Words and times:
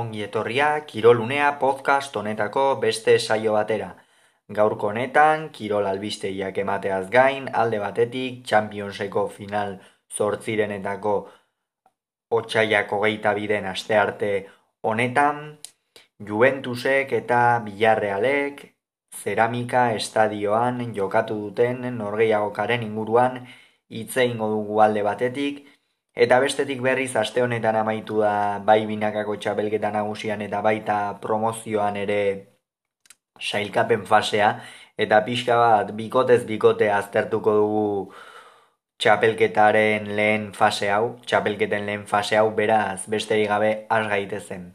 Ongi 0.00 0.22
etorria 0.24 0.66
Kirolunea 0.88 1.48
podcast 1.60 2.14
honetako 2.16 2.62
beste 2.82 3.18
saio 3.18 3.52
batera. 3.56 3.88
Gaurko 4.58 4.88
honetan 4.90 5.42
Kirol 5.56 5.88
albistegiak 5.90 6.60
emateaz 6.62 7.10
gain 7.16 7.50
alde 7.62 7.80
batetik 7.82 8.38
Championseko 8.52 9.26
final 9.34 9.74
zortzirenetako 10.16 11.12
otxaiak 12.38 12.94
hogeita 12.96 13.34
biden 13.40 13.68
aste 13.74 13.98
arte 14.04 14.32
honetan 14.92 15.42
Juventusek 16.30 17.12
eta 17.20 17.42
Villarrealek 17.66 18.64
Ceramika 19.22 19.84
estadioan 19.98 20.80
jokatu 21.00 21.36
duten 21.42 21.84
norgeiagokaren 21.98 22.88
inguruan 22.88 23.42
hitze 23.90 24.24
ingo 24.32 24.48
dugu 24.56 24.80
alde 24.88 25.04
batetik 25.10 25.66
Eta 26.14 26.38
bestetik 26.40 26.80
berriz 26.84 27.14
aste 27.16 27.42
honetan 27.42 27.76
amaitu 27.76 28.18
da 28.20 28.58
bai 28.60 28.84
binakako 28.86 29.36
txapelketa 29.36 29.90
nagusian 29.94 30.42
eta 30.44 30.60
baita 30.60 30.96
promozioan 31.22 31.96
ere 31.96 32.18
sailkapen 33.40 34.04
fasea. 34.06 34.50
Eta 34.98 35.22
pixka 35.24 35.56
bat 35.56 35.92
bikotez 35.96 36.44
bikote 36.44 36.90
aztertuko 36.92 37.54
dugu 37.56 37.86
txapelketaren 39.00 40.12
lehen 40.16 40.52
fase 40.58 40.90
hau, 40.94 41.16
txapelketen 41.26 41.86
lehen 41.88 42.04
fase 42.06 42.36
hau 42.38 42.50
beraz 42.60 43.08
besterik 43.14 43.48
gabe 43.48 43.72
az 43.88 44.06
gaitezen. 44.12 44.68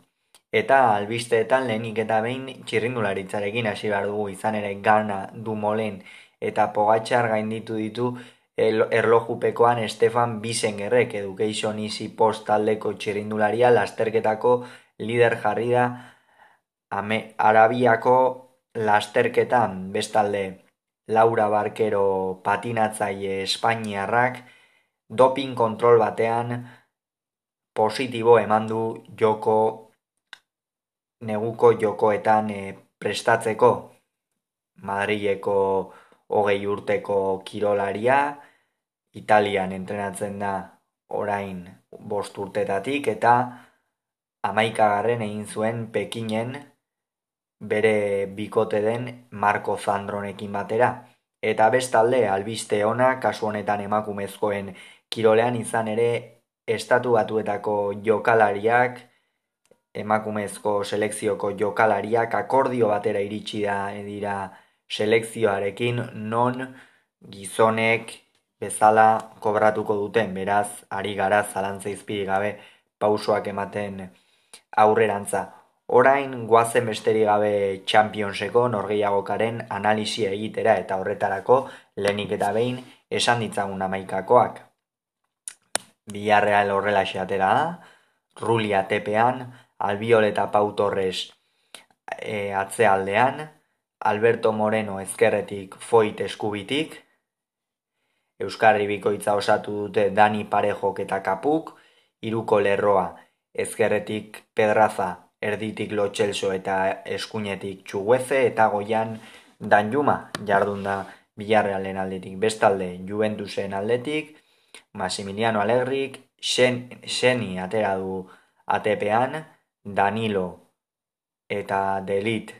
Eta 0.52 0.80
albisteetan 0.96 1.68
lehenik 1.68 1.99
eta 2.04 2.22
behin 2.26 2.63
txirrindularitzarekin 2.66 3.68
hasi 3.68 3.90
behar 3.94 4.08
dugu. 4.10 4.30
Izan 4.34 4.55
ere 4.55 4.74
gana 4.90 5.20
du 5.34 5.55
molen 5.55 6.02
eta 6.41 6.68
pogatxar 6.74 7.30
gainditu 7.30 7.77
ditu 7.77 8.10
erlojupekoan 8.58 9.80
Estefan 9.84 10.42
Bisengerrek 10.42 11.14
Education 11.14 11.80
Easy 11.80 12.10
Post 12.10 12.48
taldeko 12.48 12.94
txirindularia 12.94 13.70
lasterketako 13.70 14.54
lider 15.00 15.38
jarri 15.44 15.72
da 15.72 15.86
Arabiako 17.38 18.18
lasterketan. 18.76 19.91
Bestalde 19.91 20.44
Laura 21.08 21.49
Barkero 21.49 22.41
patinatzaile 22.44 23.44
Espainiarrak 23.44 24.41
doping 25.10 25.54
kontrol 25.55 25.99
batean 25.99 26.66
positibo 27.74 28.40
eman 28.40 28.68
du 28.68 28.82
joko 29.20 29.60
neguko 31.21 31.71
jokoetan 31.80 32.49
e, 32.49 32.74
prestatzeko 32.99 33.71
Madrileko 34.82 35.58
hogei 36.30 36.66
urteko 36.68 37.42
kirolaria, 37.46 38.38
Italian 39.18 39.71
entrenatzen 39.71 40.40
da 40.40 40.54
orain 41.21 41.63
bost 42.13 42.37
urtetatik 42.37 43.07
eta 43.07 43.34
amaikagarren 44.49 45.21
egin 45.26 45.46
zuen 45.48 45.85
Pekinen 45.91 46.55
bere 47.59 48.26
bikote 48.37 48.82
den 48.82 49.27
Marco 49.32 49.77
Zandronekin 49.77 50.51
batera. 50.54 50.91
Eta 51.41 51.70
bestalde 51.70 52.27
albiste 52.29 52.84
ona 52.85 53.15
kasu 53.24 53.48
honetan 53.48 53.82
emakumezkoen 53.82 54.74
kirolean 55.09 55.55
izan 55.55 55.87
ere 55.87 56.09
estatu 56.68 57.13
batuetako 57.15 57.76
jokalariak 58.05 58.99
emakumezko 60.04 60.84
selekzioko 60.84 61.52
jokalariak 61.59 62.35
akordio 62.35 62.90
batera 62.93 63.20
iritsi 63.20 63.63
da 63.63 63.77
dira 64.06 64.38
selekzioarekin 64.97 66.02
non 66.29 66.75
gizonek 67.31 68.27
bezala 68.59 69.34
kobratuko 69.40 69.96
duten, 69.96 70.34
beraz, 70.34 70.84
ari 70.90 71.16
gara 71.16 71.44
zalantza 71.44 71.90
izpiri 71.90 72.25
gabe 72.25 72.58
pausoak 73.00 73.47
ematen 73.47 74.02
aurrerantza. 74.84 75.44
Orain, 75.88 76.34
guazen 76.47 76.86
besteri 76.90 77.24
gabe 77.24 77.52
Championseko 77.88 78.68
norgeiagokaren 78.74 79.62
analisia 79.69 80.31
egitera 80.36 80.75
eta 80.81 80.97
horretarako 81.00 81.59
lehenik 81.96 82.34
eta 82.36 82.52
behin 82.58 82.81
esan 83.09 83.40
ditzagun 83.46 83.86
amaikakoak. 83.86 84.60
Biarreal 86.12 86.72
horrela 86.72 87.06
xeatera 87.06 87.54
da, 87.56 87.68
Rulia 88.42 88.84
tepean, 88.88 89.46
Albiol 89.80 90.28
eta 90.28 90.50
Pau 90.52 90.74
Torres 90.76 91.30
e, 92.20 92.54
atzealdean, 92.54 93.42
Alberto 94.12 94.52
Moreno 94.52 95.00
ezkerretik 95.00 95.76
foit 95.80 96.20
eskubitik, 96.22 97.06
Euskarri 98.40 98.86
bikoitza 98.88 99.34
osatu 99.36 99.72
dute 99.84 100.09
Dani 100.14 100.44
Parejok 100.46 101.00
eta 101.06 101.22
Kapuk, 101.25 101.74
iruko 102.22 102.59
lerroa, 102.62 103.08
ezkerretik 103.53 104.44
Pedraza, 104.53 105.09
erditik 105.42 105.92
Lotxelso 105.92 106.52
eta 106.53 106.78
eskuinetik 107.18 107.84
Txugueze 107.86 108.44
eta 108.52 108.68
goian 108.74 109.18
Danjuma 109.59 110.18
jardun 110.46 110.84
da 110.86 110.98
Bilarrealen 111.38 111.98
aldetik. 111.98 112.38
Bestalde, 112.38 112.92
Juventusen 113.09 113.74
aldetik, 113.74 114.36
Massimiliano 114.94 115.62
Alegrik, 115.62 116.22
Xeni 116.42 117.58
atera 117.59 117.96
du 117.98 118.22
atepean, 118.66 119.42
Danilo 119.84 120.48
eta 121.50 122.02
Delit 122.06 122.54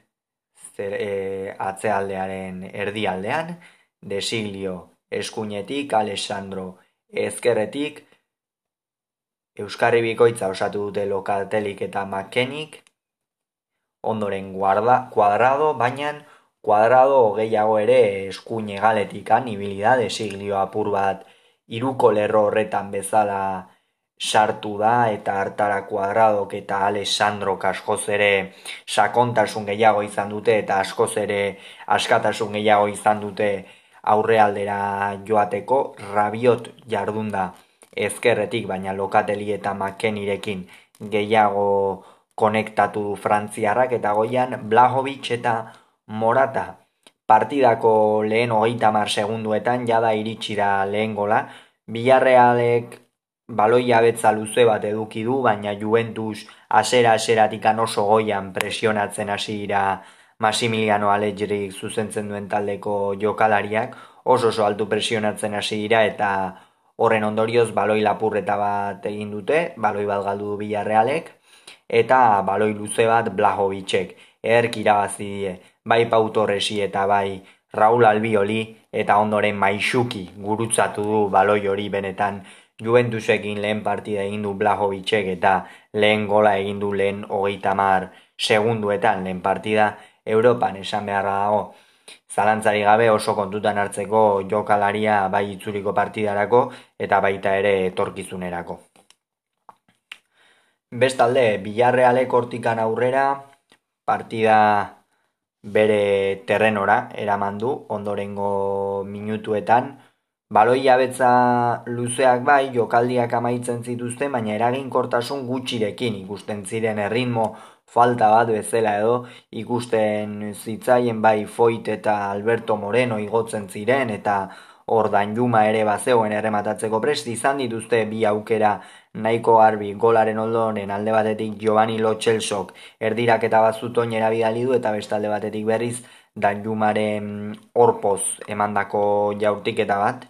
zer, 0.76 0.94
e, 0.94 1.56
atzealdearen 1.58 2.64
erdialdean, 2.74 3.58
Desiglio 4.02 4.97
eskuinetik 5.12 5.94
Alessandro 5.94 6.68
ezkerretik 7.28 8.04
Euskarri 9.58 10.02
bikoitza 10.02 10.48
osatu 10.54 10.88
dute 10.88 11.06
lokaltelik 11.10 11.82
eta 11.82 12.06
makenik 12.06 12.84
ondoren 14.04 14.52
guarda, 14.54 14.98
kuadrado, 15.14 15.74
baina 15.74 16.12
kuadrado 16.62 17.34
gehiago 17.40 17.80
ere 17.80 18.02
eskuin 18.28 18.70
egaletik 18.76 19.32
anibilida 19.32 19.96
desiglio 19.98 20.60
apur 20.60 20.92
bat 20.92 21.26
iruko 21.80 22.12
lerro 22.12 22.44
horretan 22.50 22.92
bezala 22.92 23.42
sartu 24.20 24.78
da 24.82 24.94
eta 25.14 25.40
hartara 25.42 25.82
kuadradok 25.90 26.54
eta 26.60 26.80
Alessandro 26.88 27.58
askoz 27.72 28.10
ere 28.10 28.54
sakontasun 28.88 29.66
gehiago 29.66 30.02
izan 30.02 30.30
dute 30.30 30.58
eta 30.60 30.80
askoz 30.86 31.18
ere 31.18 31.42
askatasun 31.98 32.54
gehiago 32.58 32.88
izan 32.88 33.22
dute 33.22 33.50
aurrealdera 34.14 34.80
joateko 35.28 35.80
rabiot 36.14 36.70
jardunda 36.90 37.48
ezkerretik 38.08 38.68
baina 38.68 38.94
lokateli 38.94 39.52
eta 39.54 39.74
makenirekin 39.74 40.68
gehiago 41.14 41.68
konektatu 42.38 43.04
du 43.04 43.16
frantziarrak 43.16 43.96
eta 43.98 44.14
goian 44.14 44.70
Blahovic 44.70 45.32
eta 45.38 45.56
Morata. 46.08 46.68
Partidako 47.28 48.24
lehen 48.24 48.54
hogeita 48.56 48.92
mar 48.96 49.10
segunduetan 49.10 49.88
jada 49.88 50.14
iritsi 50.16 50.56
da 50.56 50.86
lehen 50.86 51.16
gola. 51.16 51.42
Bilarrealek 51.92 52.96
baloia 53.48 54.00
betza 54.06 54.32
luze 54.32 54.64
bat 54.68 54.86
eduki 54.86 55.24
du, 55.24 55.42
baina 55.42 55.74
Juventus 55.82 56.46
asera 56.70 57.14
aseratik 57.20 57.66
oso 57.80 58.06
goian 58.06 58.54
presionatzen 58.54 59.30
hasi 59.30 59.58
dira 59.64 60.04
Massimiliano 60.40 61.10
Allegri 61.10 61.72
zuzentzen 61.72 62.28
duen 62.30 62.48
taldeko 62.50 63.16
jokalariak 63.22 63.96
oso 64.24 64.50
oso 64.52 64.66
altu 64.66 64.86
presionatzen 64.86 65.56
hasi 65.58 65.80
dira 65.82 66.04
eta 66.06 66.30
horren 66.98 67.24
ondorioz 67.24 67.72
baloi 67.74 68.02
lapurreta 68.06 68.58
bat 68.58 69.06
egin 69.10 69.32
dute, 69.34 69.74
baloi 69.78 70.06
bat 70.06 70.22
galdu 70.28 70.52
du 70.52 70.58
Villarrealek 70.60 71.32
eta 72.02 72.20
baloi 72.46 72.74
luze 72.74 73.08
bat 73.10 73.32
Blahovicek 73.34 74.14
erk 74.44 74.78
irabazi 74.78 75.26
die, 75.26 75.54
bai 75.84 76.06
Pau 76.12 76.30
Torresi 76.30 76.82
eta 76.86 77.08
bai 77.10 77.42
Raul 77.74 78.06
Albioli 78.06 78.62
eta 78.94 79.18
ondoren 79.18 79.58
Maixuki 79.58 80.24
gurutzatu 80.38 81.04
du 81.04 81.22
baloi 81.34 81.64
hori 81.68 81.90
benetan 81.90 82.44
Juventusekin 82.84 83.58
lehen 83.62 83.82
partida 83.82 84.22
egin 84.22 84.46
du 84.46 84.54
Blahovicek 84.54 85.34
eta 85.34 85.56
lehen 85.94 86.28
gola 86.28 86.54
egin 86.62 86.78
du 86.80 86.94
lehen 86.94 87.26
hogeita 87.26 87.74
mar 87.74 88.12
segunduetan 88.38 89.24
lehen 89.24 89.42
partida 89.42 89.96
Europan 90.36 90.76
esan 90.84 91.06
beharra 91.06 91.36
dago. 91.46 91.62
Zalantzari 92.36 92.84
gabe 92.84 93.10
oso 93.10 93.36
kontutan 93.36 93.78
hartzeko 93.78 94.22
jokalaria 94.52 95.28
bai 95.34 95.46
itzuriko 95.54 95.94
partidarako 95.94 96.62
eta 97.08 97.20
baita 97.20 97.56
ere 97.62 97.74
etorkizunerako. 97.88 98.80
Bestalde, 100.92 101.58
Bilarrealek 101.64 102.34
hortikan 102.34 102.80
aurrera 102.80 103.26
partida 104.06 104.58
bere 105.78 106.44
terrenora 106.48 107.10
eraman 107.24 107.58
du 107.58 107.72
ondorengo 107.90 109.04
minutuetan. 109.04 109.98
Baloi 110.50 110.80
jabetza 110.86 111.30
luzeak 111.88 112.46
bai 112.48 112.70
jokaldiak 112.72 113.34
amaitzen 113.34 113.82
zituzten, 113.84 114.32
baina 114.32 114.54
eraginkortasun 114.56 115.44
gutxirekin 115.48 116.22
ikusten 116.22 116.64
ziren 116.66 117.02
erritmo 117.04 117.50
falta 117.88 118.30
bat 118.30 118.50
bezala 118.52 118.98
edo 119.02 119.14
ikusten 119.64 120.54
zitzaien 120.54 121.22
bai 121.22 121.46
Foit 121.46 121.88
eta 121.88 122.16
Alberto 122.32 122.76
Moreno 122.78 123.20
igotzen 123.20 123.70
ziren 123.70 124.10
eta 124.10 124.38
hor 124.96 125.10
danjuma 125.12 125.66
ere 125.68 125.84
bazegoen 125.88 126.32
errematatzeko 126.32 127.00
prest, 127.04 127.28
izan 127.28 127.58
dituzte 127.62 128.06
bi 128.12 128.24
aukera. 128.26 128.78
Nahiko 129.26 129.58
garbi 129.58 129.94
golaren 130.04 130.40
oldoren 130.40 130.92
alde 130.96 131.12
batetik 131.16 131.58
Giovanni 131.64 131.98
Lotxelsok 132.00 132.74
erdirak 133.10 133.44
eta 133.50 133.62
bazutoin 133.66 134.14
erabidali 134.14 134.64
du 134.68 134.76
eta 134.78 134.92
bestalde 134.96 135.32
batetik 135.34 135.66
berriz 135.66 135.96
danjumaren 136.36 137.56
orpoz 137.74 138.22
emandako 138.48 139.02
jaurtiketa 139.42 139.98
bat, 140.04 140.28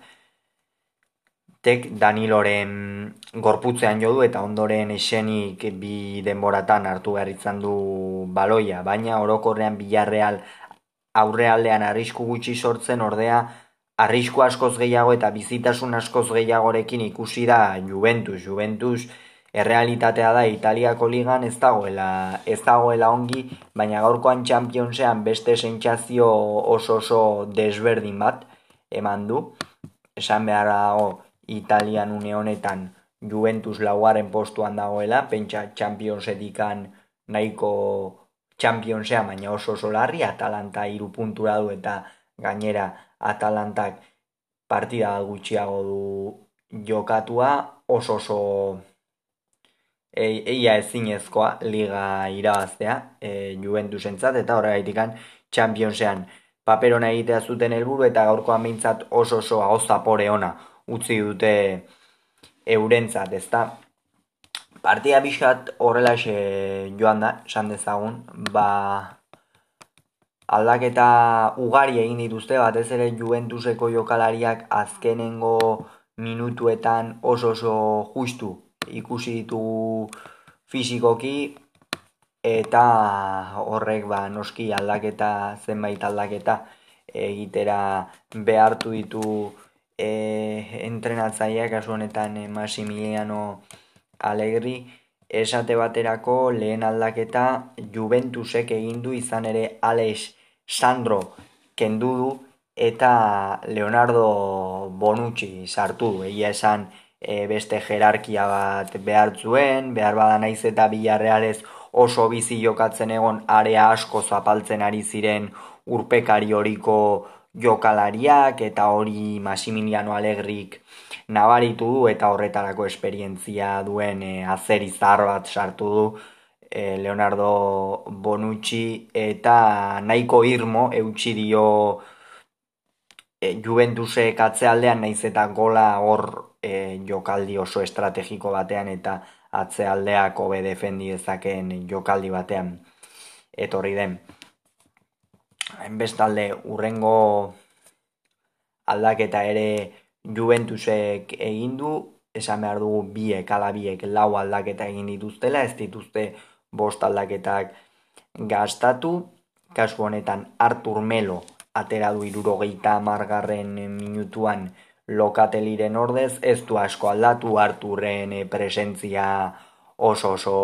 tek 1.62 1.88
Daniloren 2.00 2.72
gorputzean 3.34 4.02
jo 4.02 4.14
du 4.16 4.24
eta 4.26 4.42
ondoren 4.46 4.92
esenik 4.92 5.66
bi 5.82 6.22
denboratan 6.26 6.86
hartu 6.86 7.18
behar 7.18 7.30
izan 7.30 7.60
du 7.60 7.74
baloia, 8.34 8.84
baina 8.84 9.20
orokorrean 9.22 9.78
bilarreal 9.78 10.42
aurrealdean 11.18 11.84
arrisku 11.84 12.26
gutxi 12.26 12.56
sortzen 12.56 13.02
ordea 13.02 13.40
arrisku 13.98 14.44
askoz 14.46 14.76
gehiago 14.78 15.14
eta 15.14 15.32
bizitasun 15.34 15.96
askoz 15.98 16.28
gehiagorekin 16.32 17.02
ikusi 17.02 17.48
da 17.50 17.78
Juventus, 17.82 18.44
Juventus 18.46 19.08
errealitatea 19.54 20.34
da 20.34 20.44
Italiako 20.46 21.08
ligan 21.10 21.44
ez 21.44 21.56
dagoela, 21.60 22.42
ez 22.46 22.60
dagoela 22.66 23.10
ongi, 23.10 23.48
baina 23.74 24.04
gaurkoan 24.06 24.44
Championsean 24.46 25.24
beste 25.26 25.58
sentsazio 25.58 26.28
oso 26.76 27.00
oso 27.02 27.22
desberdin 27.50 28.20
bat 28.20 28.46
eman 28.92 29.26
du. 29.28 29.42
Esan 30.18 30.46
behar 30.46 30.70
dago 30.70 31.08
Italian 31.48 32.12
une 32.12 32.36
honetan 32.36 32.96
Juventus 33.22 33.80
lauaren 33.80 34.30
postuan 34.32 34.76
dagoela, 34.76 35.28
pentsa 35.30 35.72
Championsetikan 35.76 36.94
nahiko 37.28 38.28
Championsea 38.62 39.24
baina 39.24 39.52
oso 39.52 39.74
oso 39.74 39.92
larri, 39.92 40.24
Atalanta 40.24 40.86
iru 40.88 41.12
puntura 41.12 41.58
du 41.58 41.70
eta 41.70 42.04
gainera 42.38 42.94
Atalantak 43.20 44.02
partida 44.68 45.20
gutxiago 45.22 45.82
du 45.84 46.84
jokatua, 46.86 47.82
oso 47.88 48.16
oso 48.16 48.40
eia 50.18 50.76
ezinezkoa 50.78 51.58
liga 51.62 52.30
irabaztea 52.30 53.18
e, 53.22 53.56
Juventus 53.62 54.06
entzat, 54.06 54.36
eta 54.36 54.58
horregaitik 54.58 54.98
Championsean 55.54 56.26
paperona 56.66 57.12
egitea 57.16 57.42
zuten 57.42 57.74
helburu 57.74 58.04
eta 58.04 58.26
gaurkoan 58.26 58.62
mintzat 58.62 59.06
oso 59.10 59.38
oso 59.38 59.62
hau 59.64 59.80
zapore 59.80 60.30
ona 60.30 60.56
utzi 60.88 61.20
dute 61.20 61.54
eurentzat, 62.66 63.34
ezta? 63.34 63.62
Partia 64.82 65.20
bizkat 65.22 65.74
horrelaxe 65.84 66.36
joan 67.00 67.22
da, 67.24 67.32
esan 67.46 67.70
dezagun, 67.74 68.22
ba 68.54 68.68
aldaketa 70.48 71.08
ugari 71.60 72.00
egin 72.00 72.24
dituzte, 72.24 72.58
batez 72.58 72.88
ere 72.96 73.10
Juventuseko 73.20 73.90
jokalariak 73.92 74.66
azkenengo 74.70 75.58
minutuetan 76.18 77.20
oso 77.22 77.52
oso 77.52 77.76
justu 78.16 78.56
ikusi 78.88 79.34
ditugu 79.42 80.10
fisikoki 80.72 81.58
eta 82.44 82.84
horrek 83.60 84.08
ba 84.08 84.28
noski 84.30 84.72
aldaketa 84.74 85.30
zenbait 85.66 86.04
aldaketa 86.04 86.58
egitera 87.28 87.80
behartu 88.34 88.92
ditu 88.96 89.24
e, 89.98 90.86
entrenatzaileak 90.86 91.72
kasu 91.72 91.94
honetan 91.94 92.38
e, 92.38 92.48
Massimiliano 92.48 93.62
Allegri 94.20 94.78
esate 95.30 95.76
baterako 95.76 96.52
lehen 96.52 96.84
aldaketa 96.84 97.74
Juventusek 97.94 98.72
egin 98.72 99.02
du 99.02 99.14
izan 99.14 99.46
ere 99.46 99.78
Alex 99.82 100.34
Sandro 100.66 101.22
kendu 101.76 102.14
du 102.18 102.30
eta 102.76 103.62
Leonardo 103.68 104.90
Bonucci 104.90 105.68
sartu 105.68 106.12
du. 106.14 106.24
Egia 106.24 106.50
esan 106.54 106.88
e, 107.20 107.48
beste 107.48 107.82
jerarkia 107.82 108.46
bat 108.48 108.94
behar 109.04 109.34
zuen, 109.36 109.94
behar 109.94 110.16
bada 110.16 110.38
naiz 110.38 110.64
eta 110.66 110.88
bilarrealez 110.88 111.64
oso 111.92 112.28
bizi 112.30 112.60
jokatzen 112.62 113.12
egon 113.12 113.42
area 113.48 113.90
asko 113.92 114.22
zapaltzen 114.22 114.84
ari 114.86 115.02
ziren 115.02 115.50
urpekari 115.86 116.54
horiko 116.54 116.98
jokalariak 117.58 118.62
eta 118.62 118.88
hori 118.94 119.40
Massimiliano 119.40 120.14
Alegrik 120.14 120.82
nabaritu 121.28 121.86
du 121.94 122.08
eta 122.08 122.30
horretarako 122.32 122.86
esperientzia 122.86 123.82
duen 123.84 124.24
e, 124.24 124.34
azeri 124.46 124.90
zahar 124.90 125.26
bat 125.26 125.48
sartu 125.48 125.90
du 125.96 126.06
e, 126.70 126.98
Leonardo 126.98 128.04
Bonucci 128.08 129.10
eta 129.14 130.00
nahiko 130.02 130.44
irmo 130.44 130.90
eutxi 130.94 131.34
dio 131.34 131.66
e, 133.42 133.60
Juventusek 133.66 134.40
atzealdean 134.40 135.02
naiz 135.02 135.24
eta 135.26 135.48
gola 135.48 135.88
hor 136.00 136.26
e, 136.62 137.00
jokaldi 137.10 137.58
oso 137.58 137.82
estrategiko 137.82 138.52
batean 138.52 138.88
eta 138.94 139.20
atzealdeak 139.52 140.40
hobe 140.40 140.62
defendi 140.62 141.12
dezakeen 141.16 141.88
jokaldi 141.90 142.30
batean 142.30 142.76
etorri 143.58 143.96
den. 143.96 144.20
Bestalde, 146.00 146.54
urrengo 146.64 147.54
aldaketa 148.88 149.44
ere 149.44 149.94
Juventusek 150.24 151.34
egin 151.40 151.76
du, 151.78 151.92
esan 152.34 152.62
behar 152.62 152.80
dugu 152.80 153.02
biek, 153.14 153.52
ala 153.52 153.72
biek, 153.76 154.04
lau 154.08 154.36
aldaketa 154.38 154.88
egin 154.88 155.12
dituztela, 155.12 155.64
ez 155.64 155.76
dituzte 155.76 156.30
bost 156.72 157.04
aldaketak 157.04 157.74
gastatu, 158.50 159.14
kasu 159.74 160.08
honetan 160.08 160.48
Artur 160.58 161.02
Melo 161.02 161.42
atera 161.78 162.12
du 162.14 162.24
irurogeita 162.26 163.00
margarren 163.04 163.76
minutuan 163.98 164.72
lokateliren 165.08 165.96
ordez, 165.96 166.40
ez 166.42 166.66
du 166.66 166.78
asko 166.82 167.12
aldatu 167.12 167.58
Arturren 167.60 168.34
presentzia 168.50 169.28
oso 169.98 170.34
oso 170.34 170.58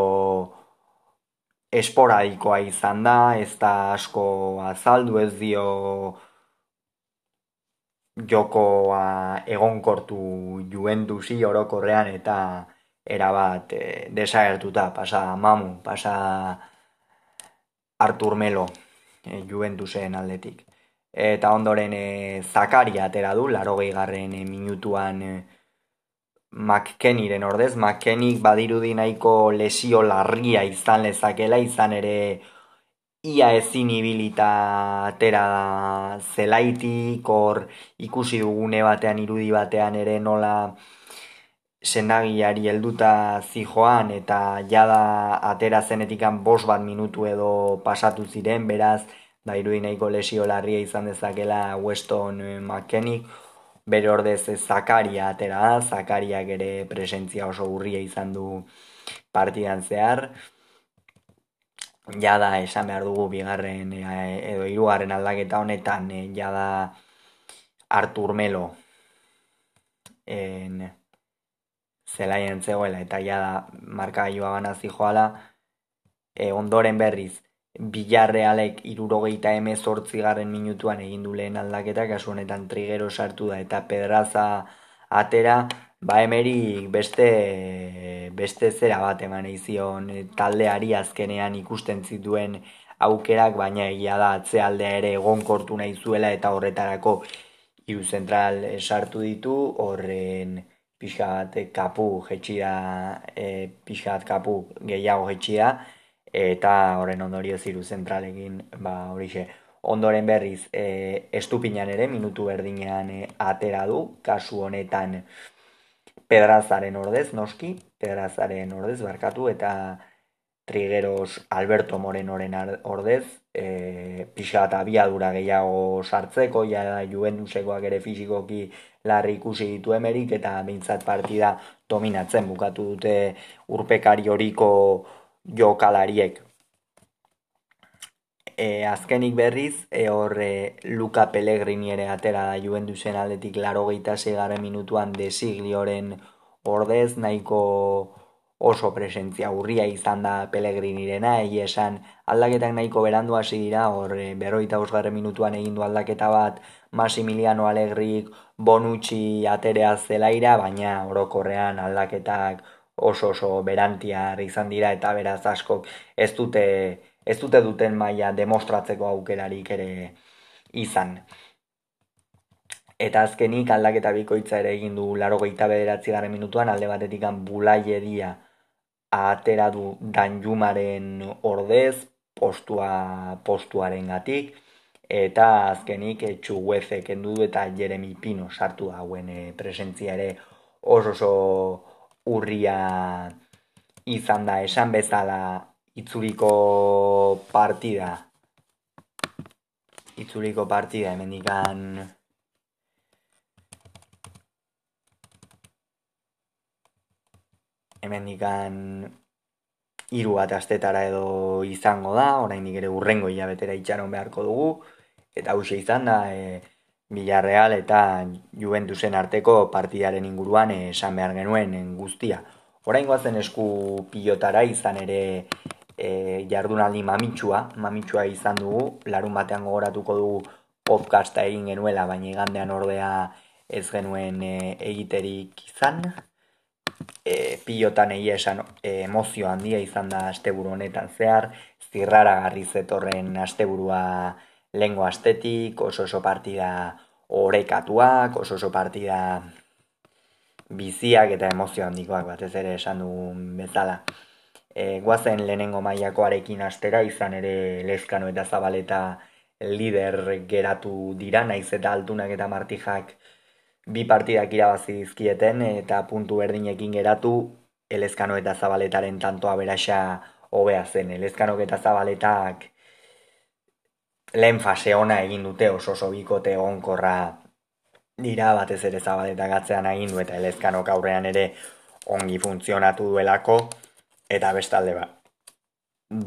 esporadikoa 1.80 2.60
izan 2.68 3.04
da, 3.04 3.18
ez 3.40 3.58
da 3.60 3.94
asko 3.94 4.26
azaldu 4.68 5.18
ez 5.22 5.32
dio 5.40 5.66
jokoa 8.30 9.42
egonkortu 9.56 10.18
Juventusi 10.72 11.40
orokorrean 11.46 12.12
eta 12.14 12.38
erabat 13.06 13.74
e, 13.74 13.82
desagertuta, 14.16 14.92
pasa 14.94 15.36
mamu, 15.36 15.82
pasa 15.84 16.14
Artur 18.00 18.36
Melo 18.36 18.68
e, 19.26 19.42
Juventusen 19.50 20.16
aldetik. 20.16 20.64
Eta 21.14 21.52
ondoren 21.54 21.94
e, 21.94 22.42
Zakaria 22.44 23.06
atera 23.06 23.34
du, 23.36 23.48
laro 23.48 23.76
garren 23.78 24.34
e, 24.34 24.46
minutuan 24.46 25.22
e, 25.22 25.34
McKennyren. 26.54 27.44
Ordez, 27.44 27.76
McKennyk 27.76 28.42
badirudi 28.42 28.94
nahiko 28.94 29.52
lesio 29.52 30.02
larria 30.06 30.64
izan 30.64 31.04
lezakela, 31.04 31.58
izan 31.58 31.94
ere 31.94 32.18
ia 33.24 33.54
ezin 33.58 33.90
ibilita 33.90 34.50
atera 35.08 36.20
zelaitik, 36.36 37.30
hor 37.30 37.64
ikusi 37.98 38.40
dugune 38.44 38.84
batean, 38.84 39.20
irudi 39.24 39.50
batean 39.52 39.96
ere 39.96 40.20
nola 40.20 40.54
sendagiari 41.84 42.68
helduta 42.72 43.42
zijoan 43.42 44.12
eta 44.12 44.40
jada 44.70 45.00
atera 45.52 45.82
zenetikan 45.82 46.44
bos 46.44 46.64
bat 46.66 46.82
minutu 46.82 47.26
edo 47.26 47.82
pasatu 47.84 48.26
ziren, 48.26 48.68
beraz, 48.68 49.02
da 49.46 49.58
irudi 49.60 49.82
nahiko 49.84 50.10
lesio 50.10 50.46
larria 50.48 50.80
izan 50.80 51.10
dezakela 51.12 51.76
Weston 51.78 52.40
McKennyk, 52.62 53.26
bere 53.86 54.10
ordez 54.10 54.48
Zakaria 54.58 55.30
atera 55.30 55.80
Zakariak 55.82 56.50
ere 56.58 56.86
presentzia 56.90 57.48
oso 57.48 57.68
urria 57.70 58.00
izan 58.00 58.34
du 58.34 58.64
partidan 59.32 59.84
zehar. 59.84 60.30
Jada 62.20 62.50
esan 62.60 62.88
behar 62.88 63.04
dugu 63.08 63.30
bigarren 63.32 63.94
eh, 63.94 64.54
edo 64.54 64.66
hirugarren 64.68 65.12
aldaketa 65.12 65.60
honetan 65.64 66.10
e, 66.12 66.22
jada 66.36 66.94
Artur 67.90 68.34
Melo 68.34 68.76
en 70.26 70.92
zelaien 72.16 72.62
zegoela 72.62 73.00
eta 73.00 73.20
jada 73.24 73.68
marka 74.00 74.28
joa 74.36 74.52
gana 74.58 74.74
zijoala 74.76 75.26
e, 76.36 76.52
ondoren 76.52 76.98
berriz 76.98 77.40
Bilarrealek 77.80 78.84
irurogeita 78.86 79.52
emezortzi 79.58 80.20
garren 80.22 80.52
minutuan 80.52 81.00
egin 81.02 81.24
du 81.26 81.34
lehen 81.34 81.56
aldaketa, 81.58 82.06
kasu 82.08 82.32
honetan 82.32 82.68
trigero 82.70 83.10
sartu 83.10 83.48
da 83.50 83.58
eta 83.64 83.80
pedraza 83.88 84.44
atera, 85.10 85.56
ba 86.00 86.22
emeri 86.22 86.86
beste, 86.94 88.30
beste 88.36 88.70
zera 88.72 89.00
bat 89.02 89.24
eman 89.26 89.48
izion 89.50 90.12
taldeari 90.38 90.94
azkenean 90.94 91.56
ikusten 91.56 92.04
zituen 92.04 92.60
aukerak, 93.00 93.58
baina 93.58 93.88
egia 93.90 94.20
da 94.22 94.30
atzealdea 94.38 94.94
ere 95.00 95.14
egonkortu 95.18 95.78
nahi 95.78 95.96
zuela 95.96 96.32
eta 96.32 96.54
horretarako 96.54 97.16
hiru 97.88 98.04
zentral 98.04 98.62
sartu 98.80 99.26
ditu, 99.26 99.56
horren 99.82 100.62
pixat 101.00 101.58
kapu 101.74 102.08
jetxia, 102.30 102.72
e, 103.36 103.68
pixat 103.86 104.24
kapu 104.30 104.56
gehiago 104.94 105.28
jetxia, 105.32 105.74
eta 106.34 106.98
horren 107.00 107.22
ondorio 107.22 107.58
ziru 107.58 107.84
zentralekin 107.84 108.62
ba 108.80 109.12
horixe 109.14 109.48
ondoren 109.84 110.26
berriz 110.26 110.70
e, 110.72 111.30
estupinan 111.32 111.90
ere 111.90 112.08
minutu 112.08 112.46
berdinean 112.48 113.10
e, 113.12 113.28
atera 113.38 113.86
du, 113.88 114.00
kasu 114.24 114.64
honetan 114.64 115.22
pedrazaren 116.32 116.96
ordez, 116.96 117.34
noski, 117.34 117.76
pedrazaren 118.00 118.72
ordez 118.74 119.02
barkatu, 119.04 119.50
eta 119.52 119.74
Trigueros 120.66 121.42
Alberto 121.52 121.98
Morenoren 122.00 122.56
ordez, 122.88 123.26
e, 123.54 124.28
pixa 124.34 124.64
eta 124.70 124.80
biadura 124.88 125.34
gehiago 125.36 126.02
sartzeko, 126.04 126.64
ja 126.70 126.86
da 126.88 127.02
juventusekoak 127.04 127.84
ere 127.90 128.00
fizikoki 128.00 128.62
larri 129.04 129.36
ikusi 129.36 129.68
ditu 129.74 129.94
emerik, 129.98 130.32
eta 130.40 130.56
bintzat 130.64 131.04
partida 131.04 131.58
dominatzen 131.92 132.48
bukatu 132.48 132.88
dute 132.94 133.18
urpekari 133.68 134.32
horiko 134.32 134.72
jokalariek. 135.44 136.42
E, 138.56 138.86
azkenik 138.86 139.36
berriz, 139.36 139.88
e, 139.90 140.10
horre 140.10 140.76
Luca 140.84 141.32
Pellegrini 141.32 141.92
ere 141.92 142.08
atera 142.08 142.46
da 142.46 142.58
Juventusen 142.58 143.16
aldetik 143.16 143.56
laro 143.58 143.88
segaren 144.16 144.62
minutuan 144.62 145.12
desiglioren 145.14 146.22
ordez, 146.64 147.18
nahiko 147.18 148.16
oso 148.60 148.94
presentzia 148.94 149.50
urria 149.52 149.86
izan 149.86 150.22
da 150.24 150.50
Pellegrinirena, 150.52 151.42
egi 151.42 151.60
esan 151.60 152.00
aldaketak 152.26 152.72
nahiko 152.74 153.02
berandu 153.02 153.36
hasi 153.36 153.58
dira, 153.60 153.90
hor 153.90 154.14
berroita 154.38 154.80
osgarren 154.80 155.14
minutuan 155.14 155.56
egin 155.56 155.76
du 155.76 155.84
aldaketa 155.84 156.30
bat 156.30 156.62
Massimiliano 156.92 157.68
Allegrik 157.68 158.30
Bonucci 158.58 159.46
aterea 159.48 159.98
zelaira, 159.98 160.56
baina 160.58 161.06
orokorrean 161.10 161.80
aldaketak 161.80 162.64
oso 162.96 163.30
oso 163.30 163.64
berantiar 163.64 164.40
izan 164.42 164.70
dira 164.70 164.92
eta 164.94 165.14
beraz 165.14 165.46
askok 165.46 165.88
ez 166.16 166.32
dute 166.36 166.64
ez 167.26 167.40
dute 167.40 167.62
duten 167.62 167.96
maila 167.98 168.32
demostratzeko 168.36 169.08
aukerarik 169.08 169.72
ere 169.72 169.90
izan. 170.74 171.18
Eta 173.00 173.24
azkenik 173.28 173.72
aldaketa 173.72 174.12
bikoitza 174.16 174.60
ere 174.60 174.74
egin 174.78 174.96
du 174.96 175.16
laro 175.16 175.38
gehieta 175.40 175.68
bederatzi 175.68 176.12
garen 176.12 176.32
minutuan, 176.32 176.70
alde 176.70 176.88
batetik 176.88 177.24
bulai 177.48 177.82
edia 177.92 178.36
atera 179.12 179.70
du 179.70 179.98
danjumaren 180.02 181.24
ordez, 181.44 181.96
postua, 182.40 183.40
postuaren 183.46 184.08
gatik, 184.08 184.54
eta 185.10 185.48
azkenik 185.72 186.24
etxu 186.24 186.60
guezek 186.66 187.10
endu 187.16 187.36
eta 187.44 187.68
Jeremy 187.78 188.16
Pino 188.22 188.50
sartu 188.50 188.90
dauen 188.92 189.30
e, 189.30 189.54
presentzia 189.58 190.16
ere 190.16 190.38
oso 190.82 191.12
oso 191.12 191.32
urria 192.26 192.78
izan 194.06 194.46
da 194.46 194.62
esan 194.64 194.92
bezala 194.92 195.40
itzuliko 195.96 196.52
partida. 197.52 198.12
Itzuliko 200.18 200.68
partida 200.70 201.14
hemendikan 201.14 202.04
hemendikan 208.04 208.74
hiru 210.14 210.36
bat 210.38 210.52
astetara 210.54 211.06
edo 211.08 211.64
izango 211.66 212.14
da, 212.16 212.28
oraindik 212.44 212.76
ere 212.82 212.90
urrengo 212.92 213.32
hilabetera 213.32 213.74
itxaron 213.80 214.12
beharko 214.12 214.44
dugu. 214.46 214.68
Eta 215.34 215.56
hauxe 215.56 215.80
izan 215.80 216.06
da 216.06 216.18
e, 216.30 216.60
Villarreal 217.14 217.74
eta 217.78 218.26
Juventusen 218.60 219.16
arteko 219.16 219.70
partidaren 219.72 220.26
inguruan 220.26 220.72
esan 220.72 221.16
behar 221.16 221.36
genuen 221.38 221.96
guztia. 221.98 222.42
Orain 222.86 223.06
goazen 223.08 223.38
esku 223.40 223.66
pilotara 224.12 224.64
izan 224.68 224.98
ere 225.00 225.20
e, 225.98 226.46
jardunaldi 226.52 227.04
mamitsua, 227.04 227.70
mamitsua 227.78 228.26
izan 228.28 228.60
dugu, 228.60 229.00
larun 229.06 229.34
batean 229.34 229.64
gogoratuko 229.64 230.18
dugu 230.18 230.42
podcasta 230.84 231.46
egin 231.48 231.70
genuela, 231.72 232.06
baina 232.10 232.28
igandean 232.32 232.72
ordea 232.76 233.10
ez 233.70 233.86
genuen 233.92 234.42
e, 234.44 234.78
egiterik 234.92 235.64
izan. 235.70 236.04
E, 237.24 237.58
pilotan 237.64 238.12
egia 238.12 238.36
esan 238.36 238.60
e, 238.82 239.04
emozio 239.04 239.48
handia 239.48 239.80
izan 239.80 240.10
da 240.12 240.28
asteburu 240.34 240.76
honetan 240.76 241.08
zehar, 241.08 241.54
zirrara 241.92 242.36
garri 242.44 242.66
zetorren 242.66 243.38
asteburua 243.38 244.02
lengo 244.74 245.06
astetik, 245.06 245.80
oso 245.82 246.04
oso 246.04 246.22
partida 246.22 246.70
orekatuak, 247.34 248.38
oso 248.38 248.56
oso 248.56 248.72
partida 248.72 249.18
biziak 250.70 251.34
eta 251.38 251.50
emozio 251.54 251.86
handikoak 251.86 252.28
batez 252.28 252.54
ere 252.62 252.76
esan 252.80 253.02
dugun 253.04 253.58
bezala 253.58 253.98
e, 254.76 255.00
guazen 255.02 255.46
lehenengo 255.48 255.82
mailakoarekin 255.82 256.62
astera 256.62 257.02
izan 257.10 257.34
ere 257.40 257.56
lezkano 257.90 258.30
eta 258.30 258.46
zabaleta 258.46 259.02
lider 259.60 260.18
geratu 260.50 261.14
dira, 261.18 261.44
naiz 261.44 261.72
eta 261.74 261.94
altunak 261.94 262.32
eta 262.36 262.48
martijak 262.52 263.16
bi 263.86 264.06
partidak 264.06 264.54
irabazi 264.54 264.94
dizkieten 265.02 265.62
eta 265.68 266.04
puntu 266.08 266.38
berdinekin 266.42 266.92
geratu 267.00 267.34
elezkano 267.90 268.38
eta 268.38 268.56
zabaletaren 268.56 269.20
tantoa 269.20 269.56
berasa 269.56 269.98
hobea 270.52 270.86
zen. 270.86 271.12
Elezkano 271.12 271.60
eta 271.60 271.78
zabaletak 271.78 272.70
lehen 274.34 274.60
fase 274.60 274.96
ona 274.96 275.22
egin 275.22 275.44
dute 275.44 275.70
oso 275.70 275.92
oso 275.92 276.10
bikote 276.12 276.58
onkorra 276.58 277.16
dira 278.18 278.54
batez 278.56 278.84
ere 278.86 279.00
zabaletak 279.00 279.52
atzean 279.60 279.86
egin 279.86 280.12
du 280.12 280.20
eta 280.20 280.38
elezkanok 280.38 280.90
aurrean 280.90 281.26
ere 281.26 281.46
ongi 282.18 282.40
funtzionatu 282.40 283.10
duelako 283.10 283.58
eta 284.30 284.54
bestalde 284.54 284.96
ba 285.00 285.08